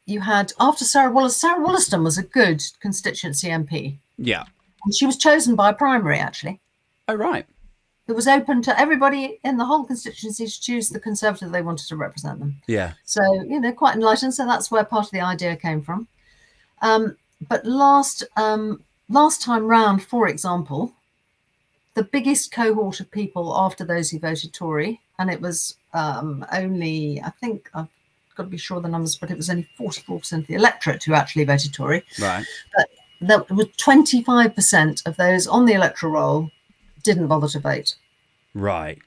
[0.06, 3.98] you had after Sarah Wallace, Sarah Wollaston was a good constituency MP.
[4.16, 4.44] yeah.
[4.84, 6.60] And she was chosen by a primary actually.
[7.08, 7.46] Oh right,
[8.08, 11.86] It was open to everybody in the whole constituency to choose the conservative they wanted
[11.88, 12.60] to represent them.
[12.66, 14.34] yeah, So, you know, quite enlightened.
[14.34, 16.08] So that's where part of the idea came from.
[16.80, 17.16] Um,
[17.48, 20.92] but last um, last time round, for example,
[21.94, 27.20] the biggest cohort of people after those who voted Tory, and it was um, only,
[27.22, 27.88] I think, I've
[28.36, 31.04] got to be sure of the numbers, but it was only 44% of the electorate
[31.04, 32.02] who actually voted Tory.
[32.20, 32.88] right, But
[33.20, 36.50] There were 25% of those on the electoral roll
[37.02, 37.94] didn't bother to vote.
[38.54, 38.98] right.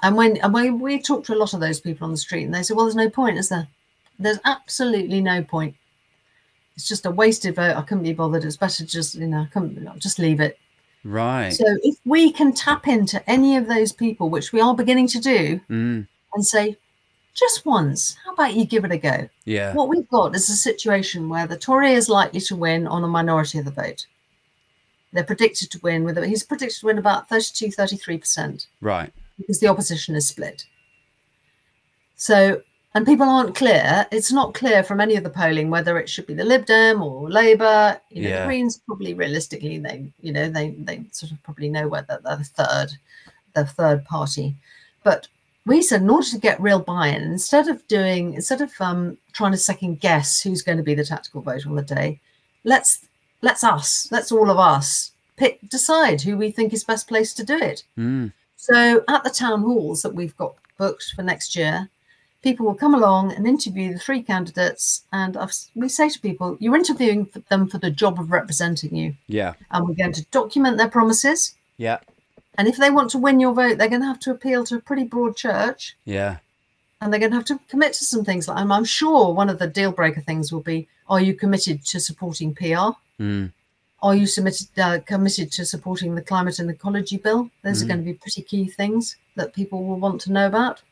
[0.00, 2.44] And when and when we talked to a lot of those people on the street,
[2.44, 3.66] and they said, "Well, there's no point, is there?
[4.20, 5.74] There's absolutely no point.
[6.76, 7.76] It's just a wasted vote.
[7.76, 8.44] I couldn't be bothered.
[8.44, 10.56] It's better just you know, I couldn't, just leave it."
[11.08, 11.50] Right.
[11.54, 15.18] So if we can tap into any of those people, which we are beginning to
[15.20, 16.76] do, Mm, and say,
[17.34, 19.28] just once, how about you give it a go?
[19.44, 19.72] yeah.
[19.72, 23.08] What we've got is a situation where the Tory is likely to win on a
[23.08, 24.06] minority of the vote.
[25.12, 29.10] They're predicted to win with he's predicted to win about 32, 33 percent Right.
[29.38, 30.66] because the opposition is split.
[32.16, 32.60] So
[32.94, 34.06] and people aren't clear.
[34.10, 37.02] It's not clear from any of the polling whether it should be the Lib Dem
[37.02, 38.00] or Labour.
[38.10, 38.40] You know, Yeah.
[38.40, 42.36] the Greens probably realistically they you know they they sort of probably know whether they're
[42.36, 42.92] the third,
[43.54, 44.56] the third party.
[45.04, 45.28] But
[45.66, 49.52] we said in order to get real buy-in, instead of doing instead of um, trying
[49.52, 52.20] to second guess who's going to be the tactical vote on the day,
[52.64, 53.06] let's
[53.42, 57.44] let's us, let's all of us pick decide who we think is best placed to
[57.44, 57.84] do it.
[57.96, 58.32] Mm.
[58.56, 61.88] So at the town halls that we've got booked for next year,
[62.42, 65.02] people will come along and interview the three candidates.
[65.12, 68.94] And I've, we say to people, you're interviewing for them for the job of representing
[68.94, 69.14] you.
[69.26, 69.54] Yeah.
[69.70, 71.54] And we're going to document their promises.
[71.76, 71.98] Yeah.
[72.56, 74.76] And if they want to win your vote, they're going to have to appeal to
[74.76, 75.96] a pretty broad church.
[76.04, 76.38] Yeah.
[77.00, 78.48] And they're going to have to commit to some things.
[78.48, 81.84] Like, and I'm sure one of the deal breaker things will be are you committed
[81.86, 82.90] to supporting PR?
[83.20, 83.52] Mm.
[84.02, 87.50] Are you submitted, uh, committed to supporting the climate and ecology bill?
[87.62, 87.84] Those Mm.
[87.84, 90.82] are going to be pretty key things that people will want to know about.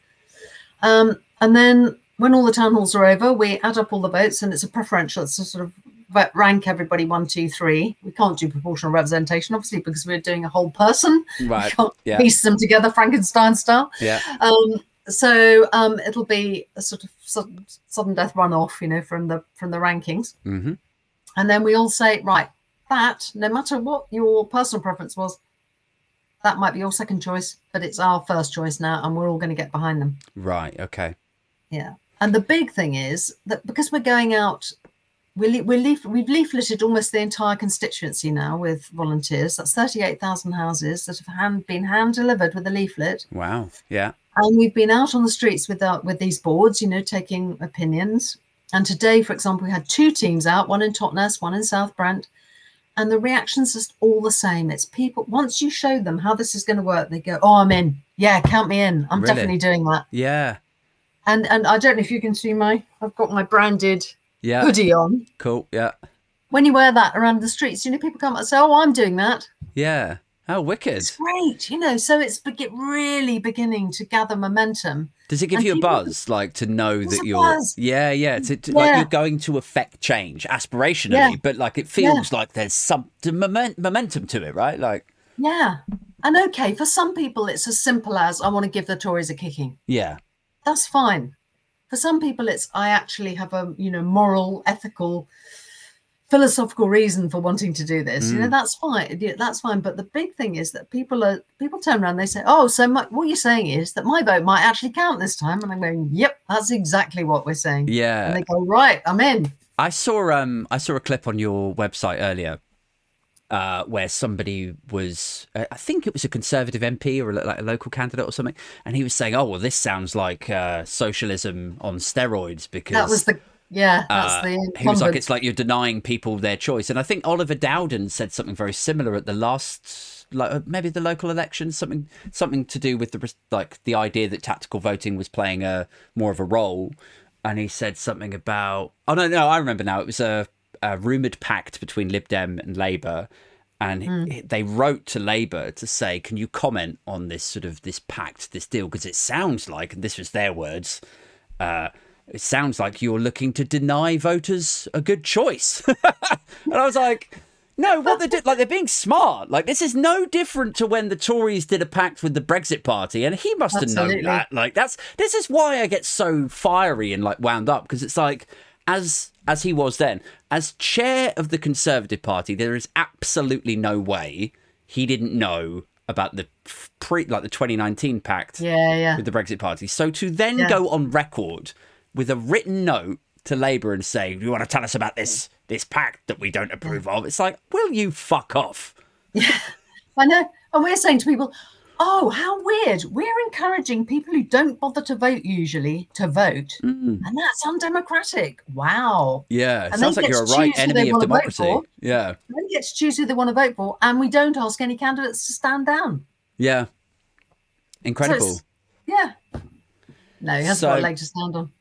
[0.83, 4.09] Um, and then when all the town halls are over, we add up all the
[4.09, 5.23] votes, and it's a preferential.
[5.23, 5.73] It's a sort of
[6.35, 7.97] rank everybody one, two, three.
[8.03, 11.25] We can't do proportional representation, obviously, because we're doing a whole person.
[11.43, 11.65] Right.
[11.67, 12.19] We can't Yeah.
[12.19, 13.91] piece them together Frankenstein style.
[14.01, 14.21] Yeah.
[14.41, 19.29] Um, so um, it'll be a sort of sudden, sudden death runoff, you know, from
[19.29, 20.73] the from the rankings Mm-hmm.
[21.37, 22.49] and then we all say right
[22.89, 25.39] that no matter what your personal preference was
[26.45, 29.39] that might be your second choice but it's our first choice now and we're all
[29.39, 30.75] going to get behind them Right.
[30.81, 31.15] Okay.
[31.71, 34.71] Yeah and the big thing is that because we're going out
[35.37, 40.53] we le- we're leaf- we've leafleted almost the entire constituency now with volunteers that's 38,000
[40.53, 43.69] houses that have hand, been hand delivered with a leaflet Wow.
[43.91, 44.13] Yeah.
[44.37, 47.57] and we've been out on the streets with our, with these boards, you know, taking
[47.61, 48.39] opinions.
[48.73, 51.97] And today, for example, we had two teams out, one in Totnes, one in South
[51.97, 52.27] Brent,
[52.97, 54.71] and the reactions just all the same.
[54.71, 57.55] It's people once you show them how this is going to work, they go, "Oh,
[57.57, 57.97] I'm in.
[58.17, 59.07] Yeah, count me in.
[59.11, 59.35] I'm Really?
[59.35, 60.57] definitely doing that." Yeah.
[61.27, 64.05] And and I don't know if you can see my, I've got my branded
[64.43, 64.63] Yeah.
[64.63, 65.27] hoodie on.
[65.39, 65.67] Cool.
[65.73, 65.93] Yeah.
[66.51, 68.81] When you wear that around the streets, you know, people come up and say, "Oh,
[68.81, 70.19] I'm doing that." Yeah.
[70.49, 70.95] Oh, wicked.
[70.99, 71.97] It's great, you know.
[71.97, 75.11] So it's be- really beginning to gather momentum.
[75.27, 77.43] Does it give And you a buzz, like to know that you're?
[77.43, 77.75] buzz.
[77.77, 78.39] Yeah, yeah.
[78.39, 81.33] To, to- like you're going to affect change aspirationally, Yeah.
[81.43, 84.79] but like it feels like there's some moment, momentum to it, right?
[84.79, 85.79] Like, Yeah.
[86.23, 89.31] And okay, for some people, it's as simple as I want to give the Tories
[89.31, 89.79] a kicking.
[89.89, 90.19] yeah,
[90.67, 91.35] That's fine.
[91.89, 95.29] For some people, it's I actually have a you know moral, ethical,
[96.29, 98.33] philosophical reason for wanting to do this.
[98.33, 99.17] You know, that's fine.
[99.21, 99.81] Yeah, That's fine.
[99.81, 102.89] But the big thing is that people are people turn around, they say, "Oh, so
[102.89, 105.81] my, what you're saying is that my vote might actually count this time," and I'm
[105.81, 108.27] going, "Yep, that's exactly what we're saying." yeah.
[108.27, 111.75] And they go, "Right, I'm in." I saw um I saw a clip on your
[111.75, 112.59] website earlier
[113.51, 117.63] uh where somebody was uh, I think it was a conservative MP or like a
[117.63, 121.77] local candidate or something and he was saying oh well this sounds like uh socialism
[121.81, 123.39] on steroids because That was the
[123.71, 124.05] yeah.
[124.09, 124.73] That's uh, the.
[124.79, 128.09] he was like it's like you're denying people their choice and I think Oliver Dowden
[128.09, 132.65] said something very similar at the last like uh, maybe the local elections something something
[132.65, 136.41] to do with the like the idea that tactical voting was playing a more of
[136.41, 136.93] a role
[137.45, 140.47] and he said something about oh no no I remember now it was a,
[140.83, 143.29] a rumored pact between Lib Dem and Labour
[143.81, 147.83] and he- they wrote to Labour to say can you comment on this sort of
[147.83, 151.01] this pact this deal because it sounds like and this was their words
[151.61, 151.89] uh
[152.29, 155.83] it sounds like you're looking to deny voters a good choice
[156.65, 157.39] and I was like
[157.79, 159.51] no, what they did, like they're being smart.
[159.51, 162.83] Like this is no different to when the Tories did a pact with the Brexit
[162.83, 164.51] Party, and he must have known that.
[164.51, 168.17] Like that's this is why I get so fiery and like wound up because it's
[168.17, 168.47] like
[168.87, 170.21] as as he was then
[170.51, 174.53] as chair of the Conservative Party, there is absolutely no way
[174.87, 176.47] he didn't know about the
[177.01, 179.17] pre like the 2019 pact Yeah, yeah.
[179.17, 179.87] with the Brexit Party.
[179.87, 180.69] So to then Yeah.
[180.69, 181.73] go on record
[182.15, 185.49] with a written note to Labour and say, "You want to tell us about this
[185.69, 188.95] this pact that we don't approve of?" It's like, will you fuck off?
[189.35, 189.59] Yeah,
[190.17, 190.49] I know.
[190.73, 191.53] And we're saying to people,
[191.99, 193.05] oh, how weird.
[193.11, 196.77] We're encouraging people who don't bother to vote usually to vote.
[196.83, 197.21] Mm.
[197.25, 198.61] And that's undemocratic.
[198.75, 199.45] Wow.
[199.49, 201.79] Yeah, And sounds like you're a right enemy of democracy.
[202.01, 203.97] Yeah, They get to choose who they want to vote for.
[204.03, 206.27] And we don't ask any candidates to stand down.
[206.59, 206.87] yeah,
[208.05, 208.47] incredible.
[208.47, 208.63] it's-
[209.07, 209.33] yeah.
[210.41, 211.73] No, he hasn't So- got a leg to stand on.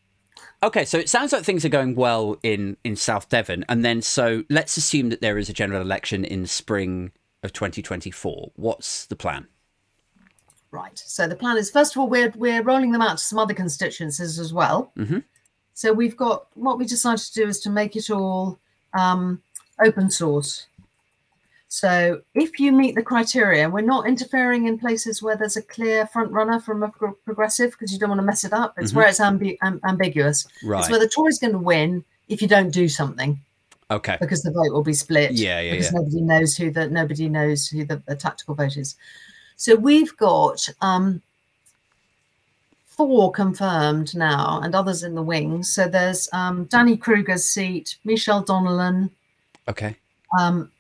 [0.64, 4.02] Okay, so it sounds like things are going well in in South Devon, and then
[4.02, 7.12] so let's assume that there is a general election in spring
[7.44, 8.52] of 2024.
[8.56, 9.48] What's the plan?
[10.76, 10.98] Right.
[11.06, 13.54] So the plan is first of all, we're we're rolling them out to some other
[13.54, 14.92] constituencies as well.
[14.98, 15.24] Mhm.
[15.74, 18.60] So we've got what we decided to do is to make it all
[18.94, 19.42] um,
[19.86, 20.68] open source.
[21.68, 26.08] So if you meet the criteria, we're not interfering in places where there's a clear
[26.08, 28.76] front runner from a pro- progressive because you don't want to mess it up.
[28.78, 28.96] It's Mhm.
[28.96, 30.48] where it's ambi- am- ambiguous.
[30.64, 30.80] Right.
[30.80, 33.42] It's where the Tories going to win if you don't do something
[33.92, 34.18] Okay.
[34.22, 35.34] because the vote will be split.
[35.34, 36.00] Yeah, yeah, because yeah.
[36.00, 38.96] nobody knows who the nobody knows who the, the tactical vote is.
[39.58, 41.22] So we've got um,
[42.86, 45.72] four confirmed now, and others in the wings.
[45.74, 49.10] So there's um, Danny Kruger's seat, Michelle Donelan,
[49.68, 49.96] Okay.
[50.40, 50.72] um,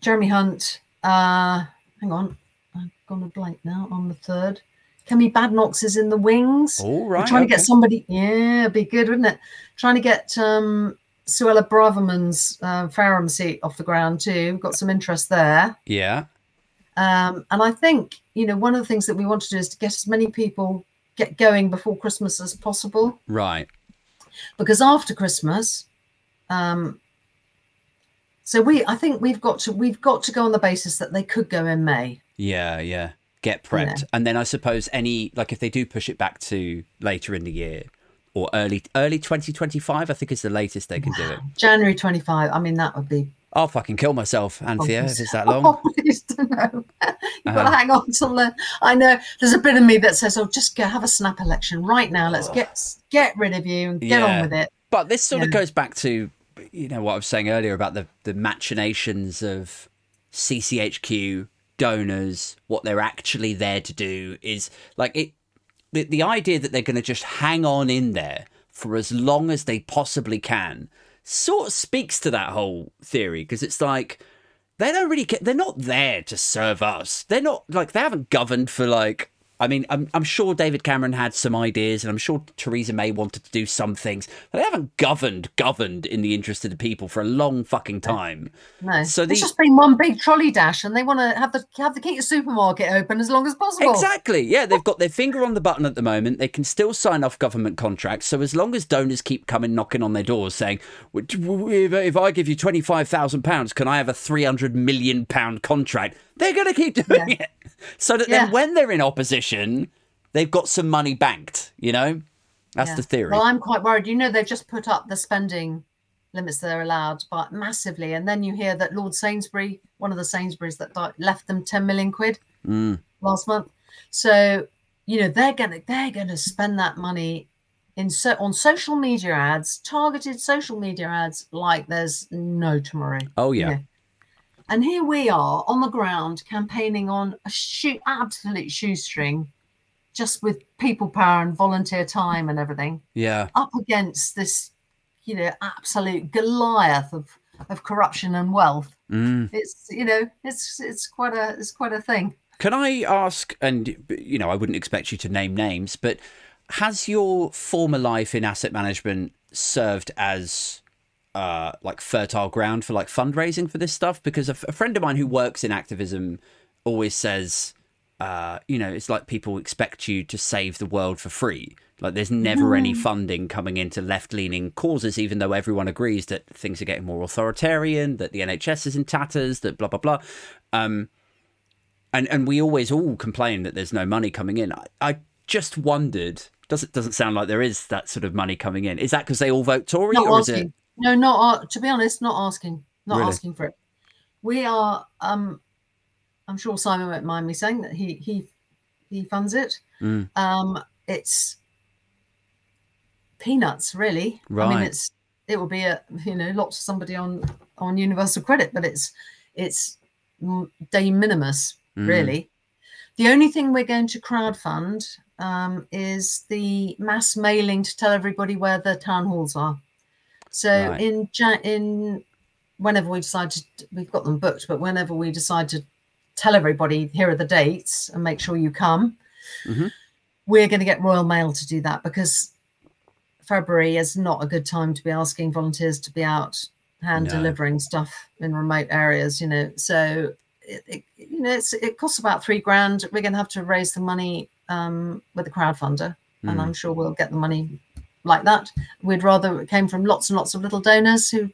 [0.00, 0.80] Jeremy Hunt.
[1.02, 1.64] Uh,
[2.00, 2.36] hang on,
[2.76, 4.60] I've gone a blank now on the third.
[5.08, 6.80] Kemi Badenoch is in the wings.
[6.80, 7.20] All right.
[7.20, 8.04] We're trying to get somebody.
[8.08, 9.38] Yeah, it'd be good, wouldn't it?
[9.76, 14.52] Trying to get um, Suella Braverman's uh, Fareham seat off the ground too.
[14.52, 15.76] We've got some interest there.
[15.86, 16.24] Yeah.
[16.98, 19.58] Um, and I think you know one of the things that we want to do
[19.58, 20.84] is to get as many people
[21.16, 23.68] get going before Christmas as possible, Right.
[24.56, 25.84] because after Christmas,
[26.50, 27.00] um,
[28.44, 31.12] so we I think we've got to we've got to go on the basis that
[31.12, 32.20] they could go in May.
[32.36, 32.80] Yeah.
[32.80, 33.10] Yeah.
[33.42, 36.82] Get prepped, and then I suppose any like if they do push it back to
[37.00, 37.84] later in the year
[38.34, 41.38] or early early 2025, I think is the latest they can do it.
[41.56, 42.50] January 25.
[42.52, 43.30] I mean, that would be.
[43.54, 45.82] I'll fucking kill myself, Anthea, if it's that Oh, long.
[45.96, 46.84] please don't know.
[47.02, 47.70] You've got Uh-huh.
[47.70, 48.54] to hang on till then.
[48.82, 51.40] I know there's a bit of me that says, "Oh, just go have a snap
[51.40, 52.28] election right now.
[52.30, 52.78] Let's get
[53.10, 54.36] get rid of you and get Yeah.
[54.36, 56.30] on with it." But this sort of goes back to
[56.72, 59.88] you know what I was saying earlier about the the machinations of
[60.32, 62.56] CCHQ donors.
[62.66, 65.32] What they're actually there to do is like it.
[65.92, 69.50] The, the idea that they're going to just hang on in there for as long
[69.50, 70.90] as they possibly can
[71.28, 74.24] sort of speaks to that whole theory because it's like
[74.78, 77.24] they don't really get they're not there to serve us.
[77.24, 81.12] They're not like they haven't governed for like i mean i'm, I'm sure david cameron
[81.12, 84.64] had some ideas and i'm sure theresa may wanted to do some things but they
[84.64, 88.50] haven't governed governed in the interest of the people for a long fucking time
[88.82, 91.64] No, So it's just been one big trolley dash, and they want to have the
[91.78, 93.90] have the Keaton supermarket open as long as possible.
[93.90, 94.40] Exactly.
[94.40, 96.38] Yeah, they've got their finger on the button at the moment.
[96.38, 98.26] They can still sign off government contracts.
[98.26, 100.80] So as long as donors keep coming knocking on their doors saying,
[101.14, 104.74] "If if I give you twenty five thousand pounds, can I have a three hundred
[104.74, 107.50] million pound contract?" They're going to keep doing it.
[107.96, 109.88] So that then, when they're in opposition,
[110.32, 111.72] they've got some money banked.
[111.78, 112.22] You know,
[112.74, 112.96] that's Yeah.
[112.96, 113.30] the theory.
[113.30, 114.06] Well, I'm quite worried.
[114.06, 115.84] You know, they've just put up the spending
[116.34, 118.12] limits they're allowed, but massively.
[118.14, 121.64] And then you hear that Lord Sainsbury, one of the Sainsburys that died, left them
[121.64, 122.98] 10 million quid Mm.
[123.20, 123.68] last month.
[124.10, 124.66] So,
[125.06, 127.48] you know, they're gonna they're gonna spend that money
[127.96, 133.20] in so on social media ads, targeted social media ads, like there's no tomorrow.
[133.36, 133.78] Oh you yeah.
[134.68, 139.50] And here we are on the ground campaigning on a shoe, absolute shoestring,
[140.12, 143.48] just with people power and volunteer time and everything Yeah.
[143.54, 144.72] up against this,
[145.24, 147.28] you know, absolute Goliath of
[147.70, 148.94] of corruption and wealth.
[149.10, 149.50] Mm.
[149.52, 152.34] It's you know, it's it's quite a it's quite a thing.
[152.58, 156.18] Can I ask, and you know, I wouldn't expect you to name names, but
[156.70, 160.82] has your former life in asset management served as
[161.34, 164.22] uh, like fertile ground for like fundraising for this stuff?
[164.22, 166.38] Because a, f- a friend of mine who works in activism
[166.84, 167.74] always says,
[168.20, 171.76] uh, you know, it's like people expect you to save the world for free.
[172.00, 176.80] Like there's never any funding coming into left-leaning causes, even though everyone agrees that things
[176.80, 180.18] are getting more authoritarian, that the NHS is in tatters, that blah blah blah.
[180.72, 181.08] Um,
[182.12, 184.72] and and we always all complain that there's no money coming in.
[184.72, 186.42] I, I just wondered.
[186.68, 188.98] Does it doesn't sound like there is that sort of money coming in?
[188.98, 190.72] Is that because they all vote Tory, Not or is it?
[190.98, 193.28] No, not uh, to be honest, not asking, not Really?
[193.28, 193.74] asking for it.
[194.42, 195.06] We are.
[195.20, 195.60] um
[196.48, 198.48] I'm sure Simon won't mind me saying that he he
[199.10, 199.78] he funds it.
[200.00, 200.28] Mm.
[200.36, 201.56] Um, it's
[203.38, 204.40] peanuts, really.
[204.50, 204.68] I Right.
[204.70, 205.10] mean, it's
[205.46, 207.44] it will be a you know lot to somebody on
[207.78, 209.12] on universal credit, but it's
[209.54, 209.98] it's
[210.42, 212.08] m- de minimis, Mm.
[212.08, 212.50] really.
[213.16, 215.04] The only thing we're going to crowdfund
[215.40, 219.80] um, is the mass mailing to tell everybody where the town halls are.
[220.50, 221.00] So Right.
[221.00, 221.28] in
[221.64, 222.24] in
[222.78, 225.82] whenever we decide to, we've got them booked, but whenever we decide to
[226.36, 229.16] tell everybody here are the dates and make sure you come,
[229.66, 229.90] Mhm.
[230.46, 232.52] we're going to get Royal Mail to do that because
[233.44, 236.64] February is not a good time to be asking volunteers to be out
[237.02, 237.30] hand No.
[237.32, 239.40] delivering stuff in remote areas.
[239.40, 240.32] You know, so
[240.62, 243.06] it, it you know it's, it costs about three grand.
[243.12, 246.62] We're going to have to raise the money um, with the crowdfunder, and Mm.
[246.62, 247.80] I'm sure we'll get the money
[248.28, 248.70] like that.
[249.02, 251.50] We'd rather it came from lots and lots of little donors who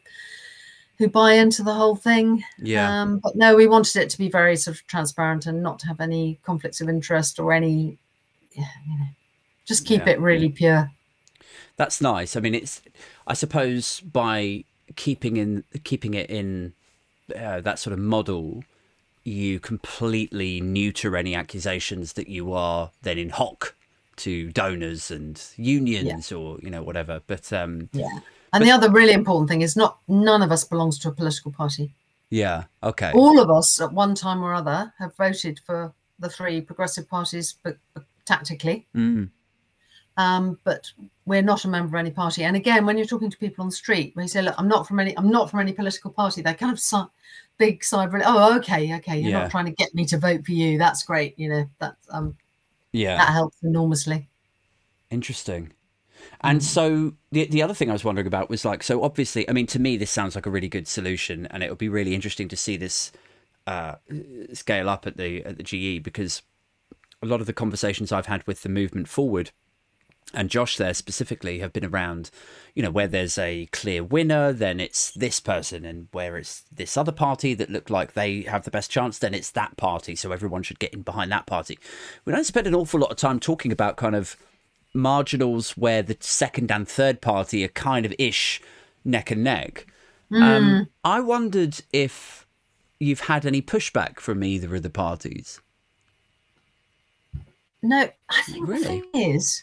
[0.99, 2.45] who buy into the whole thing.
[2.59, 3.03] Yeah.
[3.03, 5.87] Um, but no, we wanted it to be very sort of transparent and not to
[5.89, 7.99] have any conflicts of interest or any,
[8.53, 9.07] yeah, you know,
[9.65, 10.13] just keep Yeah.
[10.13, 10.93] it really pure.
[11.77, 12.37] That's nice.
[12.37, 12.81] I mean, it's
[13.27, 14.65] I suppose by
[14.97, 16.75] keeping in keeping it in
[17.35, 18.63] uh, that sort of model,
[19.25, 23.75] you completely neuter any accusations that you are then in hock
[24.17, 27.21] to donors and unions or you know whatever.
[27.27, 28.09] But um, Yeah.
[28.53, 31.51] And the other really important thing is not none of us belongs to a political
[31.51, 31.93] party.
[32.31, 36.61] yeah, okay, All of us at one time or other have voted for the three
[36.61, 38.87] progressive parties, but, but tactically.
[38.95, 39.29] Mm.
[40.17, 40.89] Um, but
[41.27, 42.45] we're not a member of any party.
[42.45, 44.69] And again, when you're talking to people on the street, when you say, "Look, I'm
[44.69, 47.11] not from any, I'm not from any political party," they kind of si-
[47.59, 48.13] big side.
[48.13, 49.41] Really, oh, okay, okay, you're Yeah.
[49.41, 50.79] not trying to get me to vote for you.
[50.79, 51.37] That's great.
[51.37, 52.37] You know, that um,
[52.95, 53.17] yeah.
[53.17, 54.29] that helps enormously.
[55.11, 55.73] Interesting.
[56.41, 59.53] And so the the other thing I was wondering about was like so obviously I
[59.53, 62.15] mean to me this sounds like a really good solution and it would be really
[62.15, 63.13] interesting to see this
[63.67, 63.97] uh,
[64.53, 66.43] scale up at the at the GE because
[67.23, 69.51] a lot of the conversations I've had with the movement forward
[70.33, 72.31] and Josh there specifically have been around
[72.75, 76.97] you know where there's a clear winner then it's this person and where it's this
[76.97, 80.33] other party that look like they have the best chance then it's that party so
[80.33, 81.79] everyone should get in behind that party
[82.25, 84.37] we don't spend an awful lot of time talking about kind of
[84.95, 88.63] marginals where the second and third party are kind of ish
[89.05, 89.87] neck and neck.
[90.33, 92.47] Um, I wondered if
[92.99, 95.61] you've had any pushback from either of the parties.
[97.83, 98.81] No, I think Really?
[98.83, 99.05] the thing
[99.35, 99.63] is,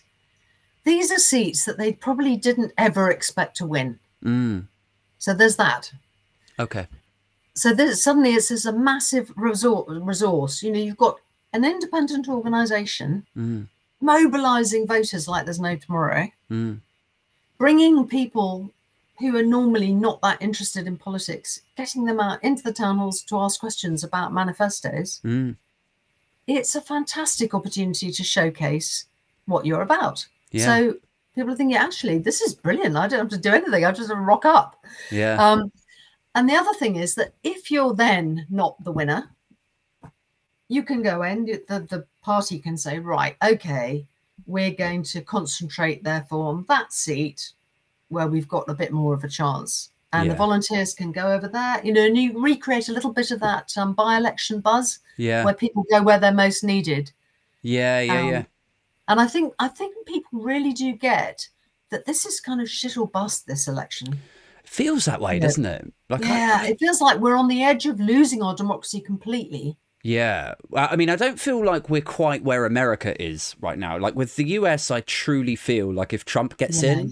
[0.83, 3.99] these are seats that they probably didn't ever expect to win.
[4.23, 4.67] Mm,
[5.19, 5.91] So there's that.
[6.59, 6.87] okay.
[7.53, 10.63] So there's, suddenly it's, it's a massive resource, resource.
[10.63, 11.17] You know, you've got
[11.53, 13.67] an independent organisation Mm,
[13.99, 16.79] mobilising voters like there's no tomorrow, mm,
[17.57, 18.71] bringing people
[19.19, 23.21] who are normally not that interested in politics, getting them out into the town halls
[23.21, 25.19] to ask questions about manifestos.
[25.23, 25.55] mm,
[26.47, 29.05] It's a fantastic opportunity to showcase
[29.45, 30.25] what you're about.
[30.51, 30.65] Yeah.
[30.65, 30.95] So
[31.35, 32.95] people are thinking, actually, this is brilliant.
[32.95, 33.85] I don't have to do anything.
[33.85, 34.83] I just rock up.
[35.11, 35.35] yeah.
[35.35, 35.71] Um,
[36.35, 39.29] and the other thing is that if you're then not the winner,
[40.69, 44.05] you can go in, the, the party can say, right, okay,
[44.45, 47.51] we're going to concentrate therefore on that seat
[48.07, 49.89] where we've got a bit more of a chance.
[50.13, 50.33] And Yeah.
[50.33, 53.39] the volunteers can go over there, you know, and you recreate a little bit of
[53.41, 55.43] that um, by election buzz yeah.
[55.43, 57.11] where people go where they're most needed.
[57.61, 58.01] Yeah.
[58.01, 58.19] Yeah.
[58.19, 58.43] um, Yeah.
[59.11, 61.49] And I think I think people really do get
[61.89, 64.17] that this is kind of shit or bust this election.
[64.63, 65.41] Feels that way, yeah.
[65.41, 65.93] doesn't it?
[66.09, 69.77] Like, Yeah, I- it feels like we're on the edge of losing our democracy completely.
[70.03, 70.53] Yeah.
[70.73, 73.97] I mean, I don't feel like we're quite where America is right now.
[73.99, 77.09] Like with the US, I truly feel like if Trump gets Yeah, in,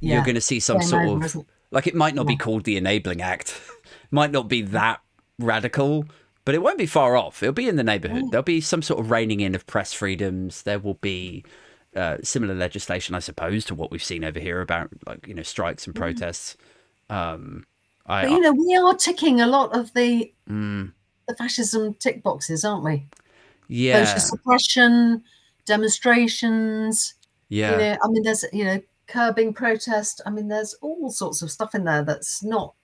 [0.00, 0.14] yeah.
[0.14, 1.36] you're going to see some sort over, of
[1.72, 3.60] like it might not be called the enabling act
[4.12, 5.00] might not be that
[5.40, 6.04] radical
[6.44, 7.42] but it won't be far off.
[7.42, 8.24] It'll be in the neighborhood.
[8.30, 10.62] There'll be some sort of reining in of press freedoms.
[10.62, 11.44] There will be
[11.94, 15.42] uh, similar legislation i suppose to what we've seen over here about like you know
[15.42, 16.56] strikes and protests.
[17.10, 17.66] Um
[18.06, 20.92] i But you know, we are ticking a lot of the mm,
[21.28, 23.06] the fascism tick boxes, aren't we?
[23.68, 24.04] yeah.
[24.04, 25.22] Social suppression,
[25.66, 27.14] demonstrations.
[27.48, 27.72] yeah.
[27.72, 30.20] You know, I mean, there's you know, curbing protest.
[30.26, 32.74] I mean, there's all sorts of stuff in there that's not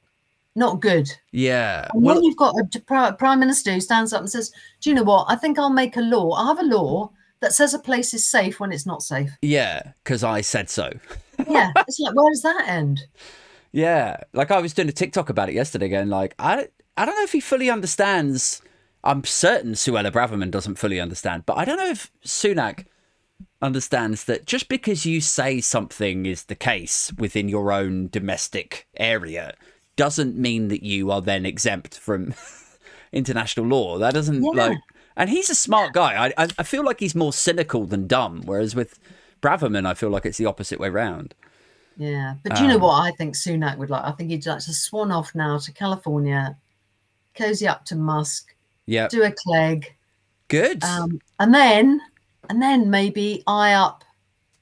[0.58, 1.10] not good.
[1.32, 4.90] yeah And well when you've got a prime minister who stands up and says, "Do
[4.90, 5.26] you know what?
[5.28, 6.32] I think I'll make a law.
[6.32, 9.92] I have a law that says a place is safe when it's not safe." yeah
[10.04, 10.90] because i said so
[11.48, 13.00] Yeah, it's like, where does that end?
[13.72, 17.16] Yeah, like I was doing a TikTok about it yesterday, going like, I, I don't
[17.16, 18.60] know if he fully understands.
[19.04, 22.86] I'm certain Suella Braverman doesn't fully understand, but I don't know if Sunak
[23.62, 29.54] understands that just because you say something is the case within your own domestic area
[29.98, 32.32] doesn't mean that you are then exempt from
[33.12, 33.98] international law.
[33.98, 34.50] That doesn't Yeah.
[34.68, 34.78] like,
[35.16, 36.32] and he's a smart guy.
[36.38, 38.98] I, I, feel like he's more cynical than dumb, whereas with
[39.42, 41.34] Braverman, I feel like it's the opposite way round.
[41.96, 44.04] Yeah, but do you know Um, what I think Sunak would like?
[44.04, 46.56] I think he'd like to swan off now to California,
[47.34, 48.54] cozy up to Musk,
[48.86, 49.96] Yeah, do a Clegg,
[50.46, 50.84] good.
[50.84, 52.00] um, and then
[52.48, 54.04] and then maybe eye up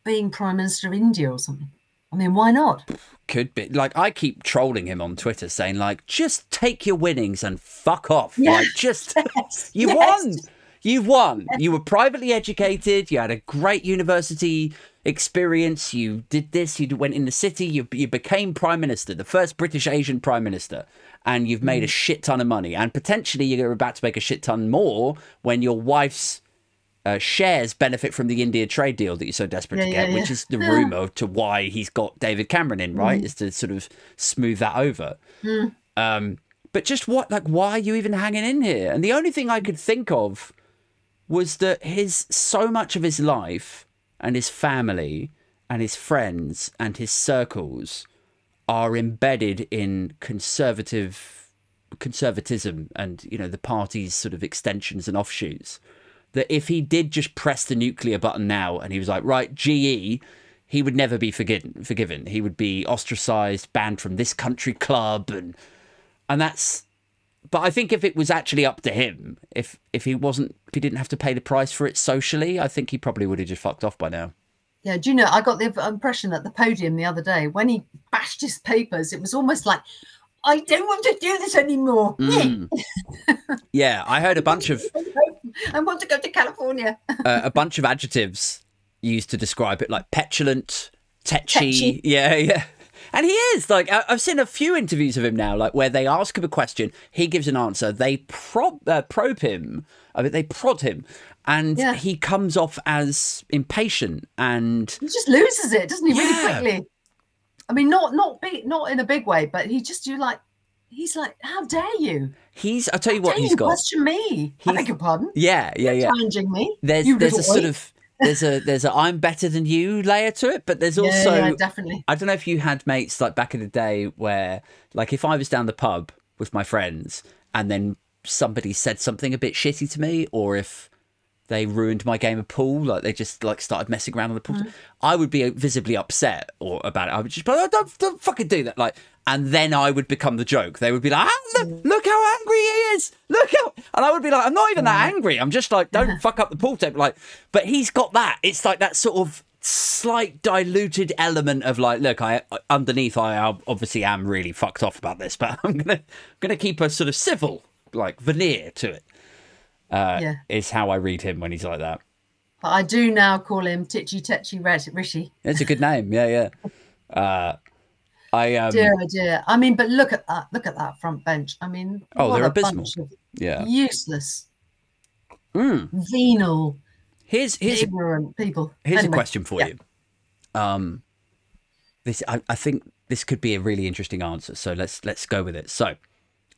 [0.05, 1.69] being prime minister of India or something.
[2.11, 2.91] I mean, why not?
[3.29, 7.43] Could be like I keep trolling him on Twitter saying like just take your winnings
[7.43, 8.39] and fuck off.
[8.39, 8.53] Yeah.
[8.53, 9.97] Like just Yes, you yes.
[9.97, 10.35] won.
[10.83, 11.47] You won.
[11.59, 13.11] You were privately educated.
[13.11, 14.73] You had a great university
[15.05, 15.93] experience.
[15.93, 16.79] You did this.
[16.79, 17.67] You went in the city.
[17.67, 20.87] You you became prime minister, the first British Asian prime minister,
[21.25, 21.91] and you've made a mm.
[21.91, 22.75] shit ton of money.
[22.75, 26.41] And potentially you're about to make a shit ton more when your wife's
[27.07, 30.15] uh, shares benefit from the India trade deal that you're so desperate to get, yeah,
[30.15, 30.33] which yeah.
[30.33, 33.25] is the rumor to why he's got David Cameron in, right?
[33.25, 35.17] Is to sort of smooth that over.
[35.97, 36.39] Um,
[36.73, 38.91] but just what, like, why are you even hanging in here?
[38.91, 40.53] And the only thing I could think of
[41.29, 43.87] was that his so much of his life
[44.19, 45.31] and his family
[45.71, 48.05] and his friends and his circles
[48.69, 51.51] are embedded in conservative
[52.01, 55.79] conservatism and you know the party's sort of extensions and offshoots
[56.37, 59.55] that if he did just press the nuclear button now and he was like right
[59.55, 60.21] GE
[60.67, 65.31] he would never be forgiven forgiven he would be ostracized banned from this country club
[65.31, 65.57] and
[66.29, 66.85] and that's
[67.51, 70.75] but I think if it was actually up to him if if he wasn't if
[70.75, 73.39] he didn't have to pay the price for it socially I think he probably would
[73.39, 74.33] have just fucked off by now
[74.83, 75.27] Yeah, do you know?
[75.31, 79.13] I got the impression at the podium the other day when he bashed his papers,
[79.13, 79.81] it was almost like,
[80.45, 82.17] I don't want to do this anymore.
[82.19, 82.69] Mm.
[83.73, 84.85] yeah I heard a bunch of
[85.73, 86.99] I want to go to California.
[87.25, 88.63] uh, a bunch of adjectives
[89.01, 90.91] used to describe it, like petulant,
[91.25, 91.59] tetchy.
[91.73, 92.01] Tetchy.
[92.05, 92.65] Yeah, yeah.
[93.13, 95.89] And he is like I- I've seen a few interviews of him now, like where
[95.89, 100.23] they ask him a question, he gives an answer, they prob uh, probe him, I
[100.23, 101.05] mean, they prod him,
[101.47, 101.95] and Yeah.
[101.95, 106.15] he comes off as impatient and He just loses it, doesn't he?
[106.15, 106.23] Yeah.
[106.25, 106.87] Really quickly.
[107.69, 110.41] I mean, not not big, not in a big way, but he just you like,
[110.89, 112.33] he's like, how dare you?
[112.53, 112.89] he's.
[112.91, 113.67] I'll tell you How what he's you got.
[113.67, 114.55] question me?
[114.61, 115.31] I He's- beg your pardon.
[115.35, 116.07] Yeah, yeah, yeah.
[116.07, 116.77] Challenging me.
[116.83, 120.31] There's there's a little sort of there's a there's a I'm better than you layer
[120.33, 122.03] to it, but there's also yeah, definitely.
[122.09, 124.63] I don't know if you had mates like back in the day where,
[124.95, 127.23] like, if I was down the pub with my friends
[127.55, 130.89] and then somebody said something a bit shitty to me, or if
[131.49, 134.41] they ruined my game of pool, like they just like started messing around on the
[134.41, 134.73] pool, Mm.
[135.03, 137.13] I would be visibly upset or about it.
[137.13, 138.97] I would just be like, oh, don't, don't fucking do that, like,
[139.27, 140.79] and then I would become the joke.
[140.79, 141.71] They would be like, ah, Mm.
[141.71, 144.71] look, look how angry he is, look how, and I would be like, I'm not
[144.73, 145.39] even that angry.
[145.41, 147.17] I'm just like, don't fuck up the pool table, like,
[147.53, 148.39] but he's got that.
[148.43, 154.05] It's like that sort of slight diluted element of like look i underneath i obviously
[154.05, 156.01] am really fucked off about this but i'm gonna
[156.39, 159.03] gonna keep a sort of civil like veneer to it
[159.91, 160.35] uh Yeah.
[160.49, 162.01] is how i read him when he's like that
[162.63, 165.33] But I do now call him Titchy Tetchy Red Rishi.
[165.43, 166.49] it's a good name yeah yeah
[167.21, 167.57] uh
[168.33, 169.43] i um Dear, oh dear.
[169.47, 170.47] I mean, but look at that.
[170.53, 171.57] Look at that front bench.
[171.61, 172.75] I mean, Oh, they're a abysmal.
[172.85, 174.49] bunch of yeah Useless,
[175.55, 175.89] Mm.
[176.13, 176.79] venal,
[177.25, 178.73] here's here's a ignorant people.
[178.85, 179.67] Here's Anyway, a question for yeah.
[179.69, 179.79] you.
[180.61, 181.03] Um,
[182.05, 184.55] this I, I think this could be a really interesting answer.
[184.55, 185.71] So let's let's go with it.
[185.71, 185.95] So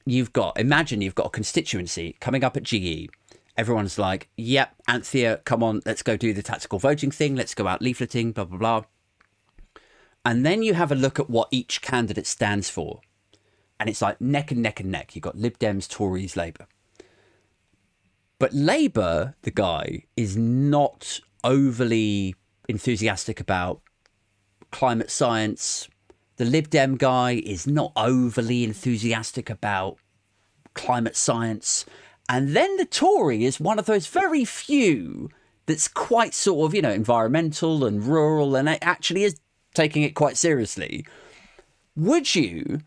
[0.05, 3.09] you've got imagine you've got a constituency coming up at GE.
[3.57, 7.35] Everyone's like, "Yep, Anthea, come on, let's go do the tactical voting thing.
[7.35, 8.83] Let's go out leafleting, blah blah blah."
[10.25, 13.01] And then you have a look at what each candidate stands for,
[13.81, 15.15] and it's like neck and neck and neck.
[15.15, 16.67] You've got Lib Dems, Tories, Labour.
[18.39, 22.35] But Labour, the guy, is not overly
[22.69, 23.81] enthusiastic about
[24.71, 25.89] climate science.
[26.37, 29.99] The Lib Dem guy is not overly enthusiastic about
[30.75, 31.85] climate science.
[32.29, 35.31] And then the Tory is one of those very few
[35.67, 39.41] that's quite sort of, you know, environmental and rural and actually is
[39.79, 41.07] taking it quite seriously.
[41.95, 42.81] Would you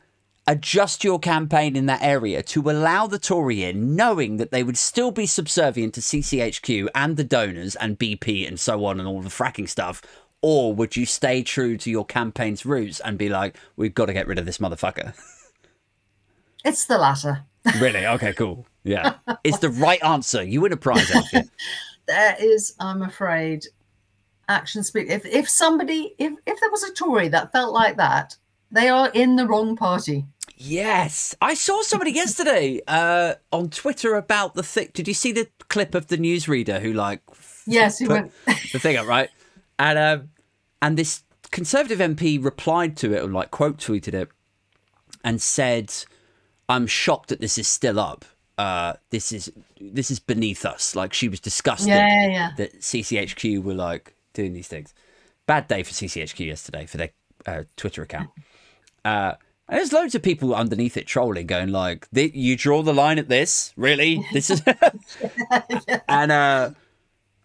[0.46, 4.78] adjust your campaign in that area to allow the Tory in, knowing that they would
[4.78, 9.22] still be subservient to CCHQ and the donors and BP and so on and all
[9.22, 10.02] the fracking stuff?
[10.42, 14.14] Or would you stay true to your campaign's roots and be like, we've got to
[14.14, 15.14] get rid of this motherfucker?
[16.66, 17.46] It's the latter.
[17.80, 18.06] really?
[18.06, 18.66] Okay, cool.
[18.84, 19.16] Yeah.
[19.44, 20.44] It's the right answer.
[20.44, 21.44] You win a prize, Alfie.
[22.08, 23.68] There is, I'm afraid,
[24.52, 25.10] action speak.
[25.10, 28.36] If if somebody, if if there was a Tory that felt like that,
[28.72, 30.26] they are in the wrong party.
[30.58, 34.90] Yes, I saw somebody yesterday uh, on Twitter about the thing.
[34.94, 37.22] Did you see the clip of the newsreader who like
[37.66, 38.32] Yes, he went.
[38.72, 39.30] the thing up right?
[39.80, 40.30] And um,
[40.82, 44.30] and this Conservative MP replied to it or like quote tweeted it
[45.24, 45.92] and said,
[46.70, 48.24] "I'm shocked that this is still up.
[48.58, 52.50] Uh, this is this is beneath us." Like she was disgusted Yeah, yeah, yeah.
[52.58, 54.94] that CCHQ were like doing these things.
[55.48, 57.10] Bad day for CCHQ yesterday for their
[57.46, 58.30] uh, Twitter account.
[59.04, 59.34] Uh,
[59.68, 63.30] and there's loads of people underneath it trolling, going like, "You draw the line at
[63.30, 64.24] this, really?
[64.34, 64.62] This is,"
[66.10, 66.72] and uh,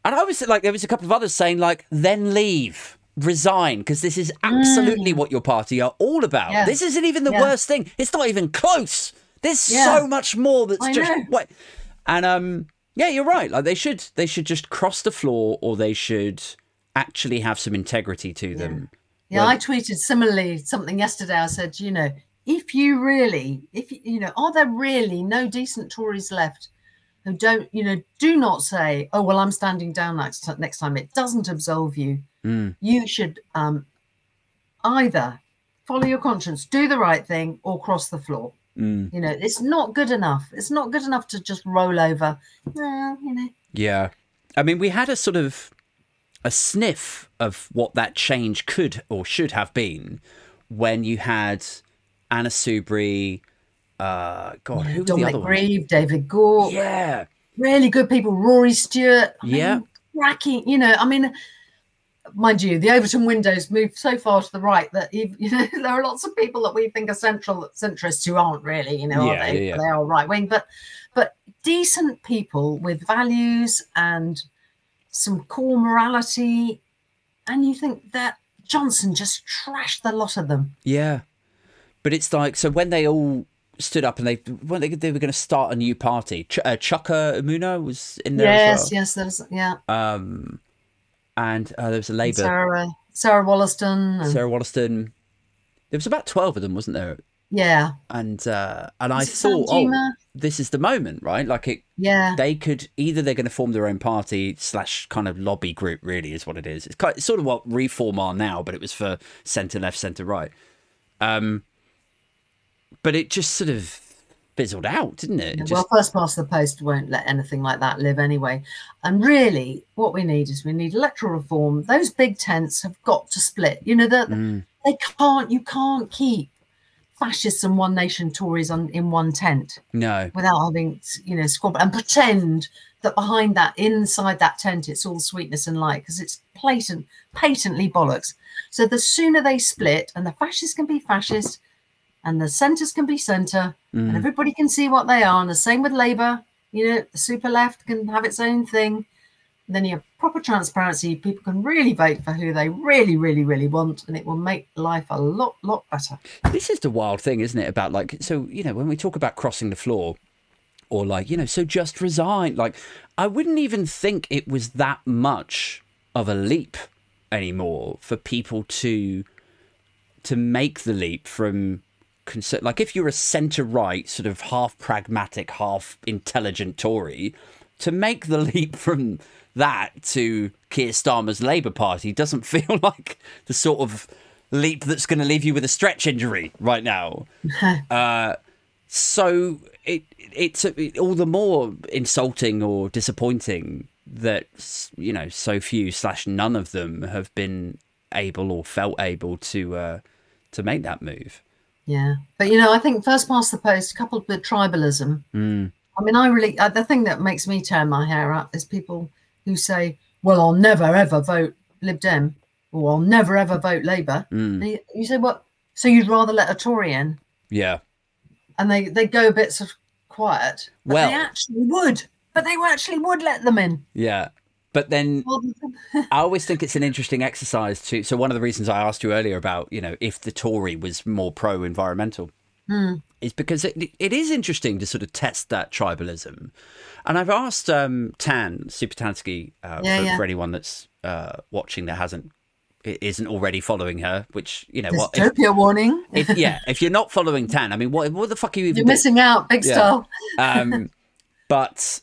[0.05, 3.79] and I was like, there was a couple of others saying like, "Then leave." Resign
[3.79, 6.51] because this is absolutely what your party are all about.
[6.51, 6.53] Mm.
[6.53, 6.65] Yeah.
[6.67, 7.41] This isn't even the Yeah.
[7.41, 7.91] worst thing.
[7.97, 9.15] It's not even close.
[9.41, 9.97] There's Yeah.
[9.97, 11.49] so much more that's I just what.
[12.07, 13.51] And um, yeah, you're right.
[13.51, 16.43] Like they should, they should just cross the floor, or they should
[16.97, 18.91] actually have some integrity to them.
[19.29, 21.35] Yeah, I tweeted similarly something yesterday.
[21.35, 22.11] I said, you know,
[22.47, 26.69] if you really, if you, you know, are there really no decent Tories left
[27.25, 30.97] who don't, you know, do not say, oh, well, I'm standing down next, next time.
[30.97, 32.23] It doesn't absolve you.
[32.45, 32.77] Mm.
[32.81, 33.85] You should um,
[34.85, 35.41] either
[35.87, 38.53] follow your conscience, do the right thing, or cross the floor.
[38.79, 39.13] Mm.
[39.13, 40.49] You know, it's not good enough.
[40.53, 42.39] It's not good enough to just roll over.
[42.73, 44.11] Well, you know, Yeah,
[44.57, 45.73] I mean, we had a sort of
[46.45, 50.21] a sniff of what that change could or should have been
[50.69, 51.65] when you had
[52.31, 53.41] Anna Soubry,
[53.99, 55.39] Uh, God, who were the other?
[55.39, 57.25] Grieve, David Gauke, Yeah,
[57.57, 58.37] really good people.
[58.37, 59.75] Rory Stewart, I Yeah.
[59.77, 60.69] mean, cracking.
[60.69, 61.33] You know, I mean,
[62.35, 65.87] mind you, the Overton windows moved so far to the right that you know there
[65.87, 69.01] are lots of people that we think are central centrists who aren't really.
[69.01, 69.55] You know, Yeah, are they?
[69.55, 69.77] yeah, yeah.
[69.79, 70.67] They are right wing, but
[71.15, 74.43] but decent people with values and
[75.17, 76.81] some core morality,
[77.47, 80.77] and you think that Johnson just trashed the lot of them.
[80.85, 81.21] yeah.
[82.03, 83.47] But it's like so when they all
[83.79, 84.37] stood up and they
[84.67, 86.45] when they they were going to start a new party.
[86.45, 89.01] Ch- uh, was in there yes, well.
[89.01, 89.75] yes, there's yeah.
[89.89, 90.61] Um,
[91.37, 94.21] and uh, there was a Labour Sarah Sarah Wollaston.
[94.21, 95.13] And, Sarah Wollaston.
[95.91, 97.19] There was about twelve of them, wasn't there?
[97.51, 97.93] yeah.
[98.11, 100.11] And uh, and I Was Sam thought, oh?
[100.41, 101.47] This is the moment, right?
[101.47, 102.35] Like it, Yeah.
[102.37, 106.01] they could either they're going to form their own party slash kind of lobby group.
[106.03, 106.87] Really, is what it is.
[106.87, 109.99] It's, kind it's sort of what Reform are now, but it was for centre left,
[109.99, 110.51] centre right.
[111.21, 111.65] Um,
[113.03, 114.01] but it just sort of
[114.57, 115.61] fizzled out, didn't it?
[115.61, 118.63] It well, first past the post won't let anything like that live anyway.
[119.05, 121.83] And really, what we need is we need electoral reform.
[121.85, 123.81] Those big tents have got to split.
[123.85, 124.65] You know that Mm.
[124.85, 125.51] they can't.
[125.51, 126.51] You can't keep
[127.19, 131.81] fascists and one nation Tories on in one tent no, without having you know squabble
[131.81, 132.69] and pretend
[133.03, 137.89] that behind that inside that tent it's all sweetness and light because it's blatant patently
[137.89, 138.35] bollocks.
[138.71, 141.61] So the sooner they split and the fascists can be fascist
[142.25, 144.09] and the centres can be centre Mm.
[144.09, 146.45] and everybody can see what they are and the same with labour.
[146.73, 149.07] You know the super left can have its own thing
[149.69, 153.69] then you have proper transparency people can really vote for who they really really really
[153.69, 156.19] want and it will make life a lot lot better
[156.53, 157.69] this is the wild thing, isn't it?
[157.69, 160.17] About like, so you know, when we talk about crossing the floor,
[160.89, 162.55] or like, you know, so just resign.
[162.55, 162.77] Like,
[163.19, 165.83] I wouldn't even think it was that much
[166.15, 166.77] of a leap
[167.31, 169.25] anymore for people to
[170.23, 171.83] to make the leap from
[172.25, 177.35] conser- like if you're a centre right sort of half pragmatic half intelligent tory
[177.79, 179.19] to make the leap from
[179.57, 184.07] that to Keir Starmer's Labour Party doesn't feel like the sort of
[184.53, 187.27] leap that's going to leave you with a stretch injury right now
[187.91, 188.37] uh,
[188.87, 194.47] so it it's it, all the more insulting or disappointing that
[194.97, 197.79] you know so few slash none of them have been
[198.15, 199.99] able or felt able to uh,
[200.53, 201.43] to make that move.
[201.87, 205.23] Yeah, but you know, I think first past the post coupled with tribalism.
[205.35, 205.73] Mm.
[205.99, 208.65] I mean, I really uh, the thing that makes me turn my hair up is
[208.65, 209.11] people
[209.47, 212.37] who say, "Well, I'll never ever vote Lib Dem,"
[212.73, 214.69] or "I'll never ever vote Labour." Mm.
[214.69, 217.19] You, you say, "What?" So you'd rather let a Tory in,
[217.49, 217.79] Yeah,
[218.59, 219.77] and they they go a bit sort of
[220.11, 220.69] quiet.
[220.85, 222.03] Well- they actually would.
[222.35, 223.87] But they actually would let them in.
[223.95, 224.29] yeah.
[224.75, 225.25] But then
[226.13, 228.03] I always think it's an interesting exercise to.
[228.03, 230.77] So one of the reasons I asked you earlier about you know if the Tory
[230.77, 232.31] was more pro environmental
[232.69, 232.95] Hmm.
[233.23, 236.51] is because it it is interesting to sort of test that tribalism,
[237.07, 240.17] and I've asked um, Tan Supertansky uh, Yeah, for, yeah.
[240.17, 242.33] for anyone that's uh, watching that hasn't
[242.85, 245.11] isn't already following her, which you know what.
[245.19, 246.05] If, dystopia warning.
[246.13, 248.67] if, yeah, if you're not following Tan, I mean, what what the fuck are you
[248.67, 248.93] even You're doing?
[248.93, 249.73] missing out, big Yeah.
[249.75, 250.09] style.
[250.39, 250.91] Um,
[251.49, 252.01] but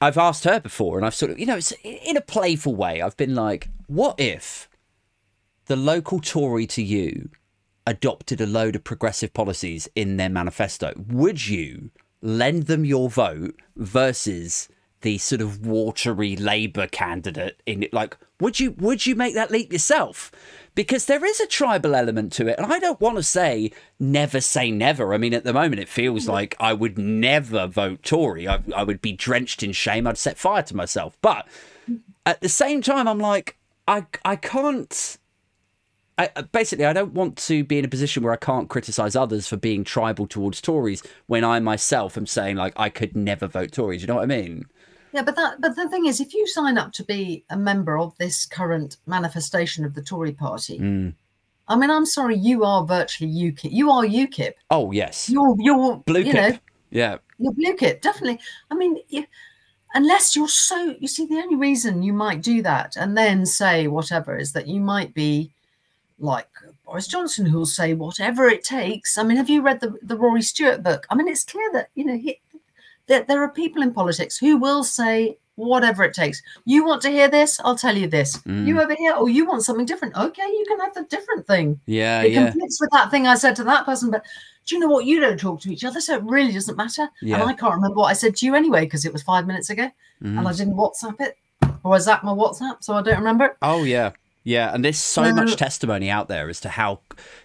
[0.00, 3.02] I've asked her before, and I've sort of, you know, it's in a playful way.
[3.02, 4.68] I've been like, what if
[5.66, 7.30] the local Tory to you
[7.86, 10.92] adopted a load of progressive policies in their manifesto?
[11.08, 11.90] Would you
[12.24, 14.68] lend them your vote versus
[15.02, 17.92] the sort of watery Labour candidate in it?
[17.92, 20.32] Like, would you would you make that leap yourself?
[20.74, 23.70] Because there is a tribal element to it, and I don't want to say
[24.00, 25.14] never say never.
[25.14, 26.30] I mean, at the moment, it feels mm.
[26.30, 28.48] like I would never vote Tory.
[28.48, 30.06] I, I would be drenched in shame.
[30.06, 31.16] I'd set fire to myself.
[31.20, 31.46] But
[31.88, 32.00] mm.
[32.26, 33.56] at the same time, I'm like,
[33.86, 35.18] I I can't.
[36.16, 39.16] I, uh, basically, I don't want to be in a position where I can't criticize
[39.16, 43.46] others for being tribal towards Tories when I myself am saying like I could never
[43.46, 44.00] vote Tories.
[44.00, 44.64] You know what I mean?
[45.12, 47.98] Yeah, but that but the thing is, if you sign up to be a member
[47.98, 51.14] of this current manifestation of the Tory party, Mm.
[51.66, 53.72] I mean, I'm sorry, you are virtually UKIP.
[53.72, 54.52] You are UKIP.
[54.70, 56.58] Oh yes, You're you're blue you know,
[56.90, 58.38] yeah, you're blue kip, definitely.
[58.70, 59.24] I mean, you,
[59.94, 63.86] unless you're so you see, the only reason you might do that and then say
[63.88, 65.50] whatever is that you might be
[66.18, 66.48] like
[66.84, 69.18] Boris Johnson, who'll say whatever it takes.
[69.18, 71.06] I mean, have you read the the Rory Stewart book?
[71.10, 72.40] I mean, it's clear that you know he,
[73.06, 76.42] that there are people in politics who will say whatever it takes.
[76.64, 77.60] You want to hear this?
[77.64, 78.38] I'll tell you this.
[78.38, 78.66] Mm.
[78.66, 80.16] You over here, or you want something different?
[80.16, 82.44] Okay, you can have the different thing yeah, it yeah.
[82.50, 84.10] conflicts with that thing I said to that person.
[84.10, 84.24] But
[84.66, 85.04] do you know what?
[85.04, 87.08] You don't talk to each other, so it really doesn't matter.
[87.22, 87.40] Yeah.
[87.40, 89.70] And I can't remember what I said to you anyway because it was five minutes
[89.70, 89.90] ago,
[90.20, 90.56] and I Mhm.
[90.56, 91.36] didn't WhatsApp it,
[91.84, 93.44] or I zapped my WhatsApp, so I don't remember.
[93.46, 93.56] it.
[93.62, 94.10] Oh yeah,
[94.44, 94.72] yeah.
[94.72, 95.34] And there's so No.
[95.34, 97.00] much testimony out there as to how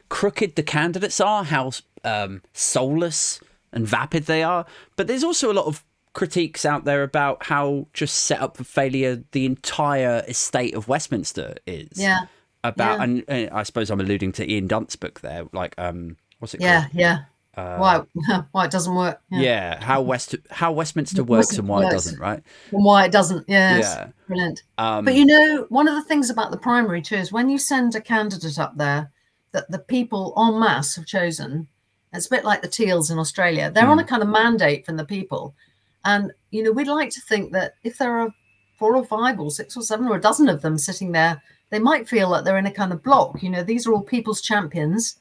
[0.10, 1.72] crooked the candidates are, how
[2.04, 3.40] um, soulless
[3.74, 4.66] and vapid they are.
[4.96, 5.84] But there's also a lot of
[6.14, 11.56] critiques out there about how just set up for failure the entire estate of Westminster
[11.68, 11.90] is.
[11.94, 12.22] Yeah.
[12.64, 13.04] About Yeah.
[13.04, 16.58] and, and I suppose I'm alluding to Ian Dunt's book there, like um, what's it
[16.58, 16.68] called?
[16.70, 16.94] Yeah, called?
[16.96, 17.18] yeah.
[17.78, 18.04] Why?
[18.52, 19.22] Why it doesn't work?
[19.32, 22.42] Uh, Yeah, how West how Westminster works and why it doesn't, right?
[22.72, 23.46] And why it doesn't?
[23.48, 23.84] Yes.
[23.84, 24.10] Yeah.
[24.28, 24.64] Brilliant.
[24.78, 27.58] Um, But you know, one of the things about the primary too is when you
[27.58, 29.12] send a candidate up there
[29.52, 31.68] that the people en masse have chosen,
[32.14, 33.72] it's a bit like the Teals in Australia.
[33.72, 35.54] They're on a kind of mandate from the people.
[36.06, 38.34] And, you know, we'd like to think that if there are
[38.78, 41.80] four or five or six or seven or a dozen of them sitting there, they
[41.80, 43.44] might feel that they're in a kind of block.
[43.44, 45.18] You know, these are all people's champions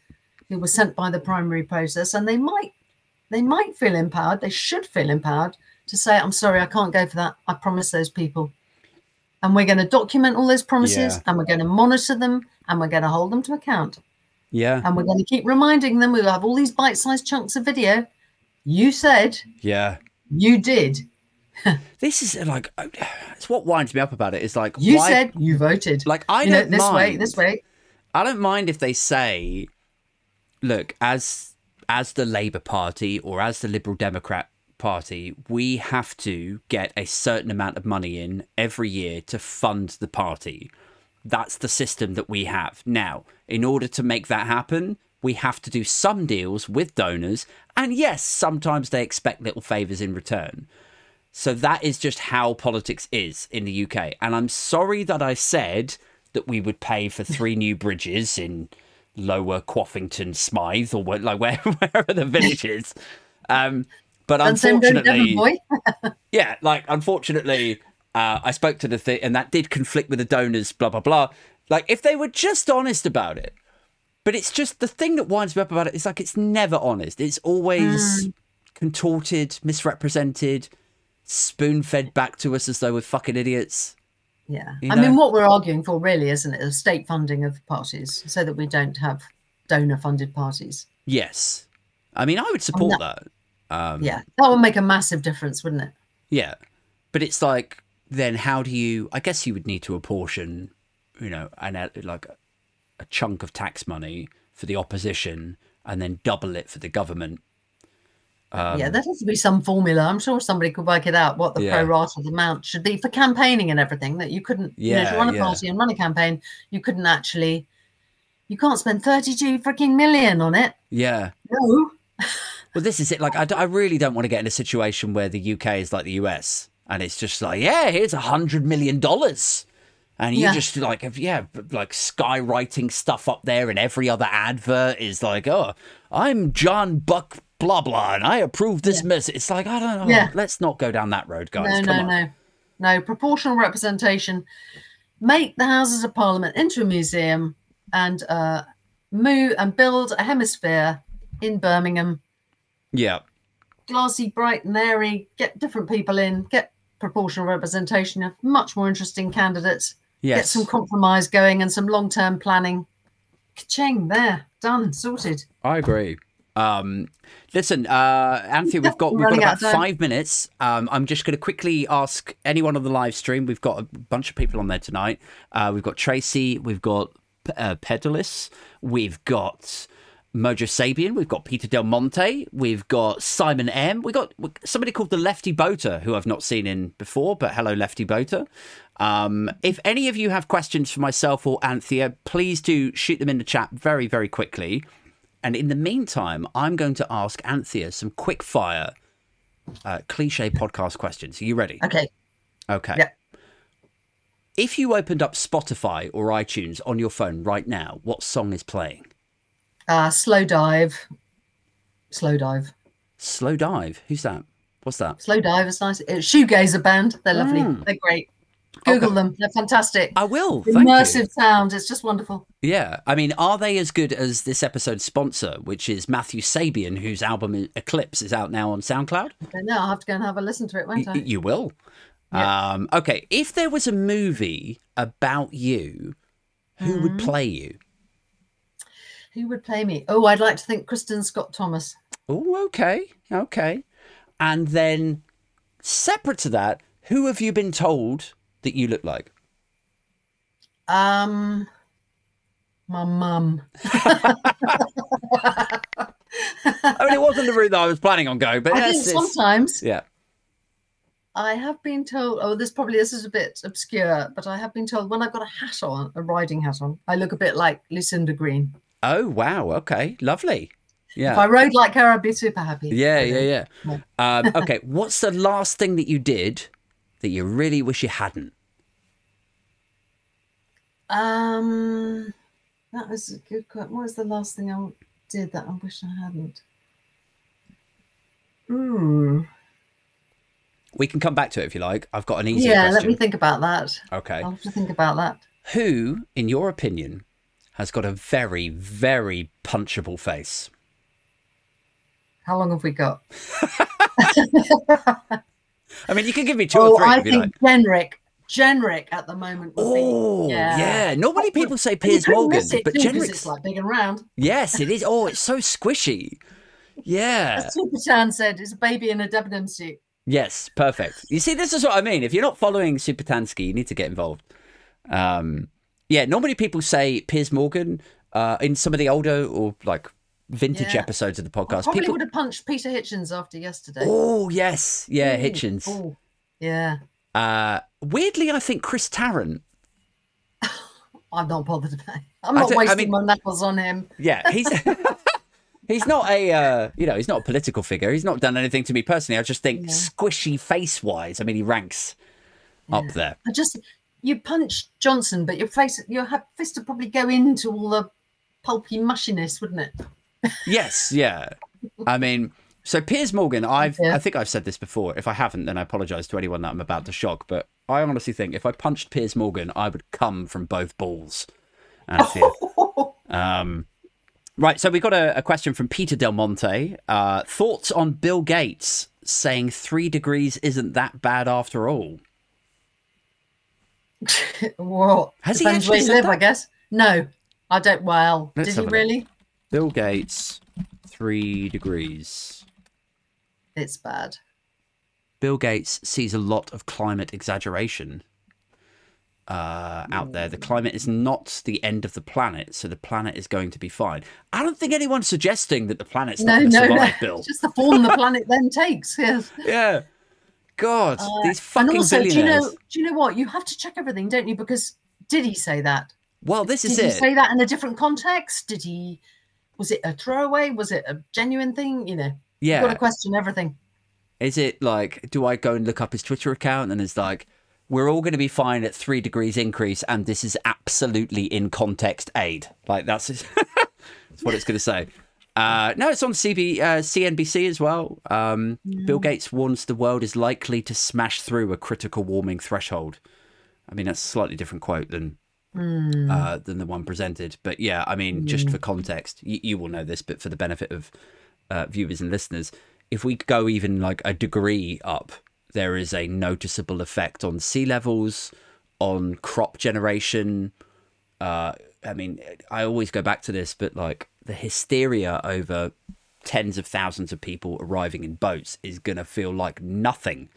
[0.49, 2.73] who were sent by the primary process, and they might
[3.31, 7.07] they might feel empowered, they should feel empowered to say, I'm sorry, I can't go
[7.07, 7.35] for that.
[7.47, 8.51] I promised those people.
[9.43, 11.21] And we're going to document all those promises Yeah.
[11.27, 13.99] and we're going to monitor them and we're going to hold them to account.
[14.51, 17.55] yeah, And we're going to keep reminding them we'll have all these bite sized chunks
[17.55, 18.07] of video.
[18.65, 19.99] You said, yeah.
[20.31, 20.99] you did.
[22.01, 22.71] This is like
[23.37, 24.43] it's what winds me up about it.
[24.43, 26.07] Is like You why, said you voted.
[26.07, 26.95] like I you know, don't this mind.
[26.95, 27.63] way, this way.
[28.15, 29.67] I don't mind if they say,
[30.63, 31.55] look, as
[31.89, 37.05] as the Labour Party or as the Liberal Democrat Party, we have to get a
[37.07, 40.71] certain amount of money in every year to fund the party.
[41.25, 42.83] That's the system that we have.
[42.85, 47.47] Now, in order to make that happen, we have to do some deals with donors.
[47.77, 50.69] And yes, sometimes they expect little favours in return.
[51.33, 54.15] So that is just how politics is in the UK.
[54.21, 55.97] And I'm sorry that I said
[56.33, 58.69] that we would pay for three new bridges in
[59.19, 62.95] Lower Quaffington, Smythe, or where, like where, wherever the village is.
[63.49, 63.87] Um,
[64.27, 65.39] but unfortunately,
[66.33, 67.81] yeah, like unfortunately,
[68.15, 70.73] uh, I spoke to the thing, and that did conflict with the donors.
[70.73, 71.29] Blah blah blah.
[71.71, 73.55] Like if they were just honest about it,
[74.25, 76.77] but it's just the thing that winds me up about it is like it's never
[76.77, 77.21] honest.
[77.21, 78.33] It's always Mm.
[78.75, 80.69] contorted, misrepresented,
[81.25, 83.97] spoon fed back to us as though we're fucking idiots.
[84.49, 84.75] Yeah.
[84.81, 88.25] You I mean, what we're arguing for really, isn't it, is state funding of parties
[88.27, 89.23] so that we don't have
[89.69, 90.87] donor funded parties.
[91.05, 91.67] Yes,
[92.15, 93.27] I mean I would support that.
[93.71, 94.23] Um, Yeah.
[94.39, 95.93] That would make a massive difference, wouldn't it?
[96.31, 96.55] Yeah.
[97.13, 100.71] But it's like, then how do you, I guess you would need to apportion,
[101.21, 102.37] you know, an, like a,
[103.01, 107.41] a chunk of tax money for the opposition and then double it for the government.
[108.53, 110.03] Um, yeah, there has to be some formula.
[110.03, 111.77] I'm sure somebody could work it out what the Yeah.
[111.77, 114.19] pro rata amount should be for campaigning and everything.
[114.19, 115.45] That you couldn't, yeah, you know, Yeah, to run a yeah.
[115.45, 116.41] party and run a campaign,
[116.71, 117.67] you couldn't actually,
[118.49, 120.75] you can't spend 32 freaking million on it.
[120.91, 121.31] Yeah.
[121.51, 121.91] No.
[122.75, 123.19] Well, this is it.
[123.21, 126.05] Like, I really don't want to get in a situation where the UK is like
[126.05, 129.67] the US and it's just like, yeah, here's a hundred million dollars.
[130.19, 130.53] And you Yeah.
[130.55, 135.49] just like, have- yeah, like skywriting stuff up there, and every other advert is like,
[135.49, 135.73] oh,
[136.13, 139.35] I'm John Buck, blah, blah, and I approve this message.
[139.37, 140.15] It's like, I don't know.
[140.15, 140.31] Yeah.
[140.35, 141.81] Let's not go down that road, guys.
[141.81, 142.25] no, Come no, on.
[142.25, 142.31] no.
[142.81, 144.45] No, proportional representation.
[145.21, 147.57] Make the Houses of Parliament into a museum
[147.93, 148.63] and uh,
[149.11, 151.03] move and build a hemisphere
[151.43, 152.21] in Birmingham.
[152.93, 153.21] Yeah.
[153.89, 155.29] Glassy, bright, and airy.
[155.37, 156.45] Get different people in.
[156.45, 159.97] Get proportional representation of much more interesting candidates.
[160.21, 160.39] Yes.
[160.39, 162.87] Get some compromise going and some long-term planning.
[163.57, 165.45] Ka-ching, there, done, sorted.
[165.65, 166.17] I agree.
[166.59, 167.07] Um,
[167.55, 169.73] listen, uh, Anthony, we've got we've got about out of time.
[169.73, 170.51] five minutes.
[170.61, 173.47] Um, I'm just going to quickly ask anyone on the live stream.
[173.47, 175.21] We've got a bunch of people on there tonight.
[175.53, 177.13] Uh, we've got Tracy, we've got
[177.57, 178.51] uh, Pedalis,
[178.83, 179.87] we've got
[180.35, 184.35] Mojo Sabian, we've got Peter Del Monte, we've got Simon M, we've got
[184.65, 188.47] somebody called the Lefty Boater, who I've not seen in before, but hello, Lefty Boater.
[189.01, 193.29] Um, if any of you have questions for myself or Anthea, please do shoot them
[193.29, 194.83] in the chat very, very quickly.
[195.43, 198.93] And in the meantime, I'm going to ask Anthea some quick fire
[199.85, 201.41] uh, cliche podcast questions.
[201.41, 201.79] Are you ready?
[201.85, 202.09] Okay,
[202.69, 202.95] Okay.
[202.99, 203.09] Yeah.
[204.57, 208.63] If you opened up Spotify or iTunes on your phone right now, what song is
[208.63, 209.07] playing?
[209.87, 210.95] uh, Slowdive.
[212.11, 212.73] Slow dive.
[213.19, 213.99] Slowdive.
[214.09, 214.43] Who's that?
[214.83, 215.23] What's that?
[215.23, 216.01] Slow dive is nice.
[216.01, 217.17] It's Shoegazer band.
[217.25, 217.61] They're lovely.
[217.61, 217.85] Mm.
[217.85, 218.29] They're great.
[218.85, 219.15] Google Okay.
[219.15, 219.37] them.
[219.39, 220.13] They're fantastic.
[220.17, 220.63] I will.
[220.65, 221.73] Immersive sound.
[221.73, 222.47] It's just wonderful.
[222.63, 223.01] Yeah.
[223.07, 227.23] I mean, are they as good as this episode's sponsor, which is Matthew Sabian, whose
[227.23, 229.31] album Eclipse is out now on SoundCloud?
[229.55, 229.77] Know.
[229.79, 231.13] I'll have to go and have a listen to it, won't I?
[231.13, 231.73] Y- you will.
[232.33, 232.73] Yeah.
[232.73, 233.27] Um, okay.
[233.31, 236.15] If there was a movie about you,
[236.79, 237.03] who Mm-hmm.
[237.03, 237.79] would play you?
[239.35, 240.05] Who would play me?
[240.09, 241.97] Oh, I'd like to think Kristin Scott Thomas.
[242.29, 243.07] Oh, okay.
[243.31, 243.85] Okay.
[244.41, 245.23] And then,
[245.83, 249.33] separate to that, who have you been told that you look like?
[250.89, 251.69] Um,
[252.89, 253.63] my mum.
[256.65, 259.05] I mean, it wasn't the route that I was planning on going, but I yes,
[259.05, 260.03] think sometimes yeah.
[261.35, 262.39] I have been told.
[262.43, 265.33] Oh, this probably this is a bit obscure, but I have been told when I've
[265.33, 268.75] got a hat on, a riding hat on, I look a bit like Lucinda Green.
[269.03, 269.71] Oh wow.
[269.73, 270.17] Okay.
[270.21, 270.71] Lovely.
[271.15, 271.33] Yeah.
[271.33, 271.43] If Yeah.
[271.43, 272.89] I rode like her, I'd be super happy.
[272.89, 273.19] Yeah.
[273.19, 273.65] I Yeah.
[273.85, 273.99] Yeah.
[274.19, 274.81] Um, okay.
[274.83, 276.67] What's the last thing that you did
[277.21, 278.53] that you really wish you hadn't?
[281.11, 282.33] Um,
[282.93, 283.93] that was a good question.
[283.93, 284.89] What was the last thing I
[285.29, 286.61] did that I wish I hadn't?
[288.71, 289.47] Ooh.
[290.95, 292.09] We can come back to it if you like.
[292.13, 292.85] I've got an easy question.
[292.85, 293.99] Yeah, let me think about that.
[294.13, 294.43] Okay.
[294.43, 295.39] I'll have to think about that.
[295.75, 297.25] Who, in your opinion,
[297.73, 300.71] has got a very, very punchable face?
[302.45, 303.23] How long have we got?
[306.09, 307.81] I mean, you can give me two oh, or three I think like.
[307.81, 308.13] Jenrick.
[308.49, 310.53] Jenrick at the moment would Oh, be.
[310.55, 311.15] yeah.
[311.17, 314.25] Normally people say Piers Morgan, it but Jenrick's it's like big and round.
[314.37, 315.05] yes, it is.
[315.07, 316.39] Oh, it's so squishy.
[317.05, 317.63] Yeah.
[317.67, 319.97] As Super Chan said, it's a baby in a Debenham suit.
[320.27, 321.27] Yes, perfect.
[321.31, 322.23] You see, this is what I mean.
[322.23, 324.43] If you're not following Super Tansky, you need to get involved.
[325.11, 325.69] Um,
[326.09, 328.01] yeah, normally people say Piers Morgan
[328.33, 330.11] uh, in some of the older or like
[330.51, 331.01] vintage Yeah.
[331.01, 331.85] episodes of the I podcast.
[331.85, 332.15] probably People.
[332.15, 334.03] would have punched Peter Hitchens after yesterday.
[334.05, 335.89] Oh yes, yeah, Ooh, Hitchens.
[335.89, 336.17] ooh,
[336.61, 336.99] Yeah.
[337.35, 339.63] Uh, weirdly, I think Chris Tarrant.
[341.33, 342.23] I'm not bothered about it.
[342.43, 344.09] I'm not don't- I wasting mean- my knuckles on him.
[344.19, 344.69] Yeah, he's
[345.89, 348.11] he's not a uh, you know he's not a political figure.
[348.13, 349.39] He's not done anything to me personally.
[349.39, 349.89] I just think Yeah.
[349.89, 351.41] squishy face wise.
[351.41, 352.17] I mean, he ranks
[352.91, 353.37] up there.
[353.47, 353.79] I just
[354.23, 356.27] you punch Johnson, but your face, your
[356.57, 358.11] fist would probably go into all the
[358.65, 359.93] pulpy mushiness, wouldn't it?
[360.67, 361.49] Yes, yeah.
[362.07, 362.53] I mean,
[362.85, 364.15] so Piers Morgan, I've Yeah.
[364.15, 365.15] I think I've said this before.
[365.17, 367.47] If I haven't, then I apologise to anyone that I'm about to shock.
[367.49, 371.47] But I honestly think if I punched Piers Morgan, I would come from both balls.
[373.31, 373.85] Um,
[374.57, 374.81] right.
[374.81, 376.97] So we got a, a question from Peter Del Monte.
[377.07, 382.21] Uh, thoughts on Bill Gates saying three degrees isn't that bad after all?
[384.79, 386.33] Well, Has he actually where you said live, that?
[386.33, 386.67] I guess.
[386.91, 387.27] No,
[387.71, 388.03] I don't.
[388.03, 389.19] Well, Let's did he really?
[389.21, 389.29] look.
[389.71, 390.61] Bill Gates,
[391.07, 392.65] three degrees.
[393.77, 394.37] It's bad.
[395.41, 398.23] Bill Gates sees a lot of climate exaggeration
[399.47, 400.49] uh, out there.
[400.49, 403.79] The climate is not the end of the planet, so the planet is going to
[403.79, 404.25] be fine.
[404.53, 407.11] I don't think anyone's suggesting that the planet's not No, going to no, no.
[407.21, 407.43] Bill.
[407.47, 409.17] Just the form the planet then takes.
[409.19, 409.51] Yes.
[409.65, 410.03] Yeah.
[410.77, 412.71] God, Uh, these and fucking also, do you know?
[412.89, 413.37] Do you know what?
[413.37, 414.55] You have to check everything, don't you?
[414.55, 414.95] Because
[415.29, 416.13] did he say that?
[416.45, 417.03] Well, this is it.
[417.03, 418.69] Did he say that in a different context?
[418.69, 419.21] Did he?
[419.79, 420.71] Was it a throwaway?
[420.71, 422.07] Was it a genuine thing?
[422.07, 422.93] You know, you've got yeah.
[422.93, 423.77] to question everything.
[424.41, 427.47] Is it like, do I go and look up his Twitter account and it's like,
[427.89, 431.71] we're all going to be fine at three degrees increase, and this is absolutely in
[431.71, 432.69] context aid.
[432.87, 435.09] Like that's that's what it's going to say.
[435.57, 438.21] Uh, no, it's on CB, uh, CNBC as well.
[438.31, 443.19] Um, Bill Gates warns the world is likely to smash through a critical warming threshold.
[443.89, 445.37] I mean, that's a slightly different quote than
[445.77, 447.57] uh, than the one presented.
[447.63, 450.57] But yeah, I mean, just for context, you, you will know this, but for the
[450.57, 451.11] benefit of
[451.71, 452.73] uh, viewers and listeners,
[453.11, 455.33] if we go even like a degree up,
[455.73, 458.53] there is a noticeable effect on sea levels,
[458.99, 460.73] on crop generation.
[461.41, 461.73] Uh,
[462.05, 462.41] I mean,
[462.71, 465.93] I always go back to this, but like the hysteria over
[466.45, 470.49] tens of thousands of people arriving in boats is going to feel like nothing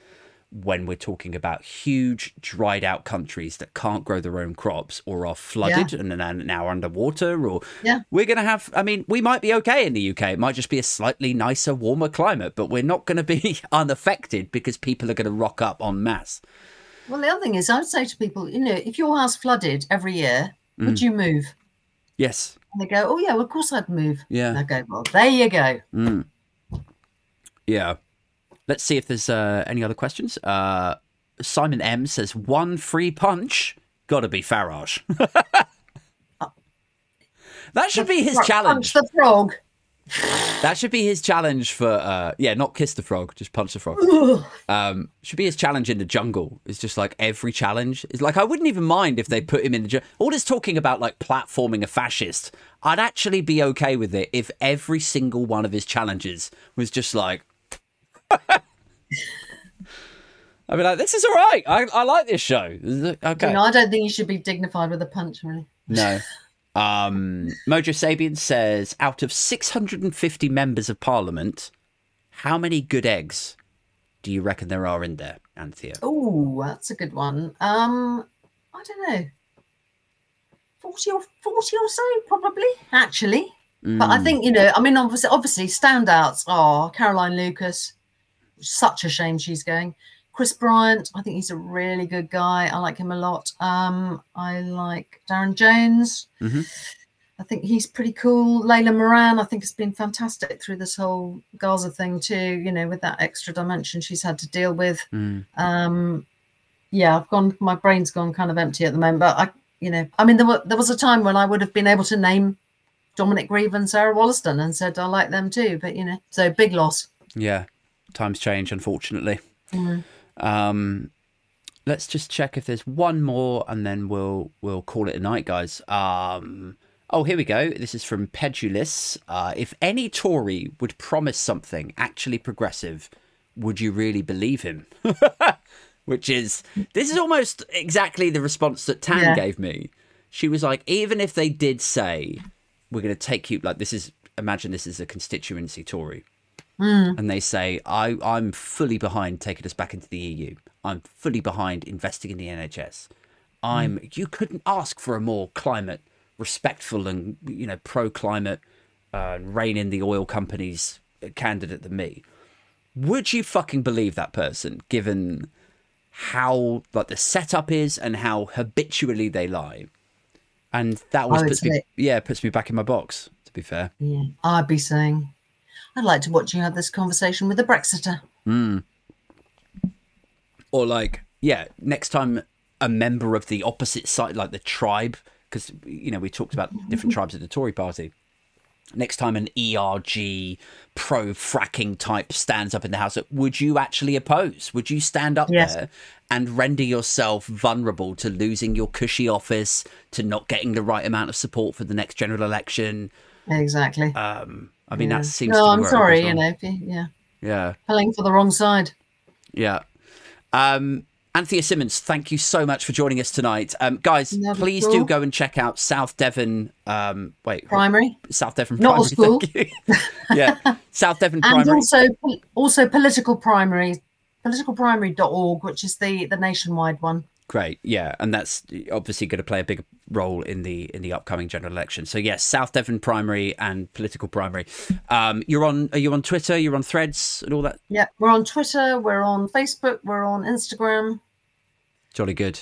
[0.52, 5.26] when we're talking about huge dried out countries that can't grow their own crops or
[5.26, 7.99] are flooded and are now underwater or Yeah.
[8.12, 10.56] we're going to have i mean we might be okay in the uk it might
[10.56, 14.76] just be a slightly nicer warmer climate but we're not going to be unaffected because
[14.76, 16.41] people are going to rock up en masse
[17.08, 19.36] Well, the other thing is, I would say to people, you know, if your house
[19.38, 20.86] flooded every year, Mm.
[20.86, 21.45] would you move?
[22.18, 24.20] yes And they go, oh yeah, well, of course I'd move.
[24.30, 24.49] Yeah.
[24.49, 25.82] And I go, well, there you go.
[27.68, 27.95] yeah
[28.68, 30.95] let's see if there's uh, any other questions uh,
[31.41, 33.76] simon m says one free punch
[34.07, 35.01] gotta be farage
[37.74, 39.53] that should be his challenge Punch the frog.
[40.62, 43.80] That should be his challenge for uh yeah, not kiss the frog, just punch the
[43.80, 43.97] frog.
[44.68, 46.59] Um should be his challenge in the jungle.
[46.66, 48.05] It's just like every challenge.
[48.09, 50.09] It's like I wouldn't even mind if they put him in the jungle.
[50.20, 52.55] All this talking about like platforming a fascist.
[52.84, 57.16] I'd actually be okay with it if every single one of his challenges was just
[57.16, 57.43] like
[60.69, 61.63] I'd be like, this is all right.
[61.67, 62.77] I, I like this show.
[62.82, 63.47] This Okay.
[63.47, 65.65] You know, I don't think you should be dignified with a punch, really.
[65.88, 66.19] No.
[66.73, 71.69] Um, Mojo Sabian says out of 650 members of parliament,
[72.29, 73.57] how many good eggs
[74.23, 75.95] do you reckon there are in there, Anthea?
[76.01, 77.53] Oh, that's a good one.
[77.59, 78.25] Um,
[78.73, 79.25] I don't know.
[80.79, 83.51] 40 or 40 or so, probably, actually.
[83.84, 87.93] But I think you know, I mean, obviously, obviously, standouts are Caroline Lucas.
[88.62, 89.95] Such a shame she's going.
[90.34, 92.70] Chris Bryant, I think he's a really good guy.
[92.72, 93.51] I like him a lot.
[93.59, 96.28] Um, I like Darren Jones.
[96.39, 96.66] Mhm.
[97.41, 98.64] I think he's pretty cool.
[98.64, 102.36] Layla Moran, I think, has been fantastic through this whole Gaza thing too.
[102.36, 105.03] You know, with that extra dimension she's had to deal with.
[105.12, 105.45] Mm.
[105.57, 106.26] Um,
[106.91, 107.57] yeah, I've gone.
[107.59, 109.20] My brain's gone kind of empty at the moment.
[109.20, 109.49] But I,
[109.80, 111.88] you know, I mean, there, were, there was a time when I would have been
[111.88, 112.57] able to name
[113.16, 115.80] Dominic Grieve and Sarah Wollaston and said I like them too.
[115.82, 117.07] But you know, so big loss.
[117.34, 117.66] Yeah,
[118.14, 119.39] times change, unfortunately.
[119.74, 120.03] Mm.
[120.38, 121.12] Um,
[121.86, 125.45] let's just check if there's one more, and then we'll we'll call it a night,
[125.45, 125.82] guys.
[125.88, 126.78] Um,
[127.09, 127.70] oh, here we go.
[127.70, 129.18] This is from Pedulis.
[129.28, 133.09] Uh, if any Tory would promise something actually progressive,
[133.55, 134.86] would you really believe him?
[136.05, 139.36] Which is this is almost exactly the response that Tan Yeah.
[139.36, 139.89] gave me.
[140.30, 142.39] She was like, even if they did say
[142.89, 146.24] we're going to take you like this is imagine this is a constituency Tory
[146.82, 147.19] Mm.
[147.19, 150.55] and they say, I, I'm fully behind taking us back into the EU.
[150.84, 153.07] I'm fully behind investing in the NHS.
[153.61, 154.17] I'm mm.
[154.17, 156.01] you couldn't ask for a more climate
[156.39, 158.59] respectful and you know pro climate
[159.13, 162.23] uh, rein in the oil companies uh, candidate than me.
[162.95, 165.51] Would you fucking believe that person given
[166.09, 169.86] how like the setup is and how habitually they lie?
[170.73, 173.91] And that was puts me yeah, puts me back in my box, to be fair.
[173.99, 175.34] Yeah, I'd be saying,
[175.95, 178.21] I'd like to watch you have this conversation with a Brexiter.
[180.71, 182.41] or like yeah next time
[182.79, 185.17] a member of the opposite side like the tribe
[185.49, 188.11] because you know we talked about different tribes of the tory party
[188.95, 190.57] next time an erg
[190.95, 195.37] pro fracking type stands up in the house would you actually oppose would you stand
[195.37, 195.75] up Yes.
[195.75, 195.89] there
[196.29, 201.29] and render yourself vulnerable to losing your cushy office to not getting the right amount
[201.29, 203.11] of support for the next general election
[203.49, 204.13] Exactly.
[204.15, 205.17] um i mean Yeah.
[205.17, 206.27] that seems No, to be I'm where sorry.
[206.27, 207.05] You know, yeah,
[207.41, 208.91] yeah playing for the wrong side.
[209.53, 209.79] Yeah.
[210.53, 213.73] Um, Anthea Simmons, thank you so much for joining us tonight.
[213.79, 214.93] Um, guys, Never please cool.
[214.99, 216.73] do go and check out South Devon.
[216.85, 218.17] Um, wait, Primary.
[218.29, 219.39] South Devon Not a Primary.
[219.47, 219.55] Thank
[219.87, 219.95] you.
[220.35, 221.75] yeah, South Devon and Primary.
[221.77, 222.07] also
[222.53, 224.01] also political primary
[224.45, 229.60] politicalprimary.org which is the the nationwide one Great, yeah, and that's obviously going to play
[229.60, 232.06] a big role in the in the upcoming general election.
[232.06, 234.66] So yes, South Devon Primary and political primary.
[235.10, 235.89] Um, you're on.
[235.91, 236.58] Are you on Twitter?
[236.58, 237.78] You're on Threads and all that.
[237.89, 241.20] yeah we're on twitter we're on facebook we're on instagram
[242.14, 242.62] Jolly good.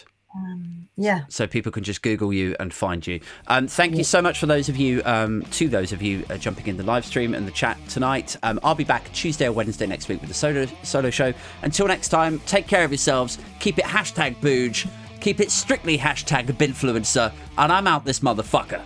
[0.95, 3.19] Yeah so people can just Google you and find you.
[3.47, 6.37] Um, thank you so much for those of you, um, to those of you uh,
[6.37, 8.37] jumping in the live stream and the chat tonight.
[8.43, 11.33] Um, I'll be back Tuesday or Wednesday next week with the solo solo show.
[11.63, 13.39] Until next time, take care of yourselves.
[13.59, 14.87] Keep it hashtag booge.
[15.19, 17.33] Keep it strictly hashtag binfluencer.
[17.57, 18.81] And I'm out this motherfucker.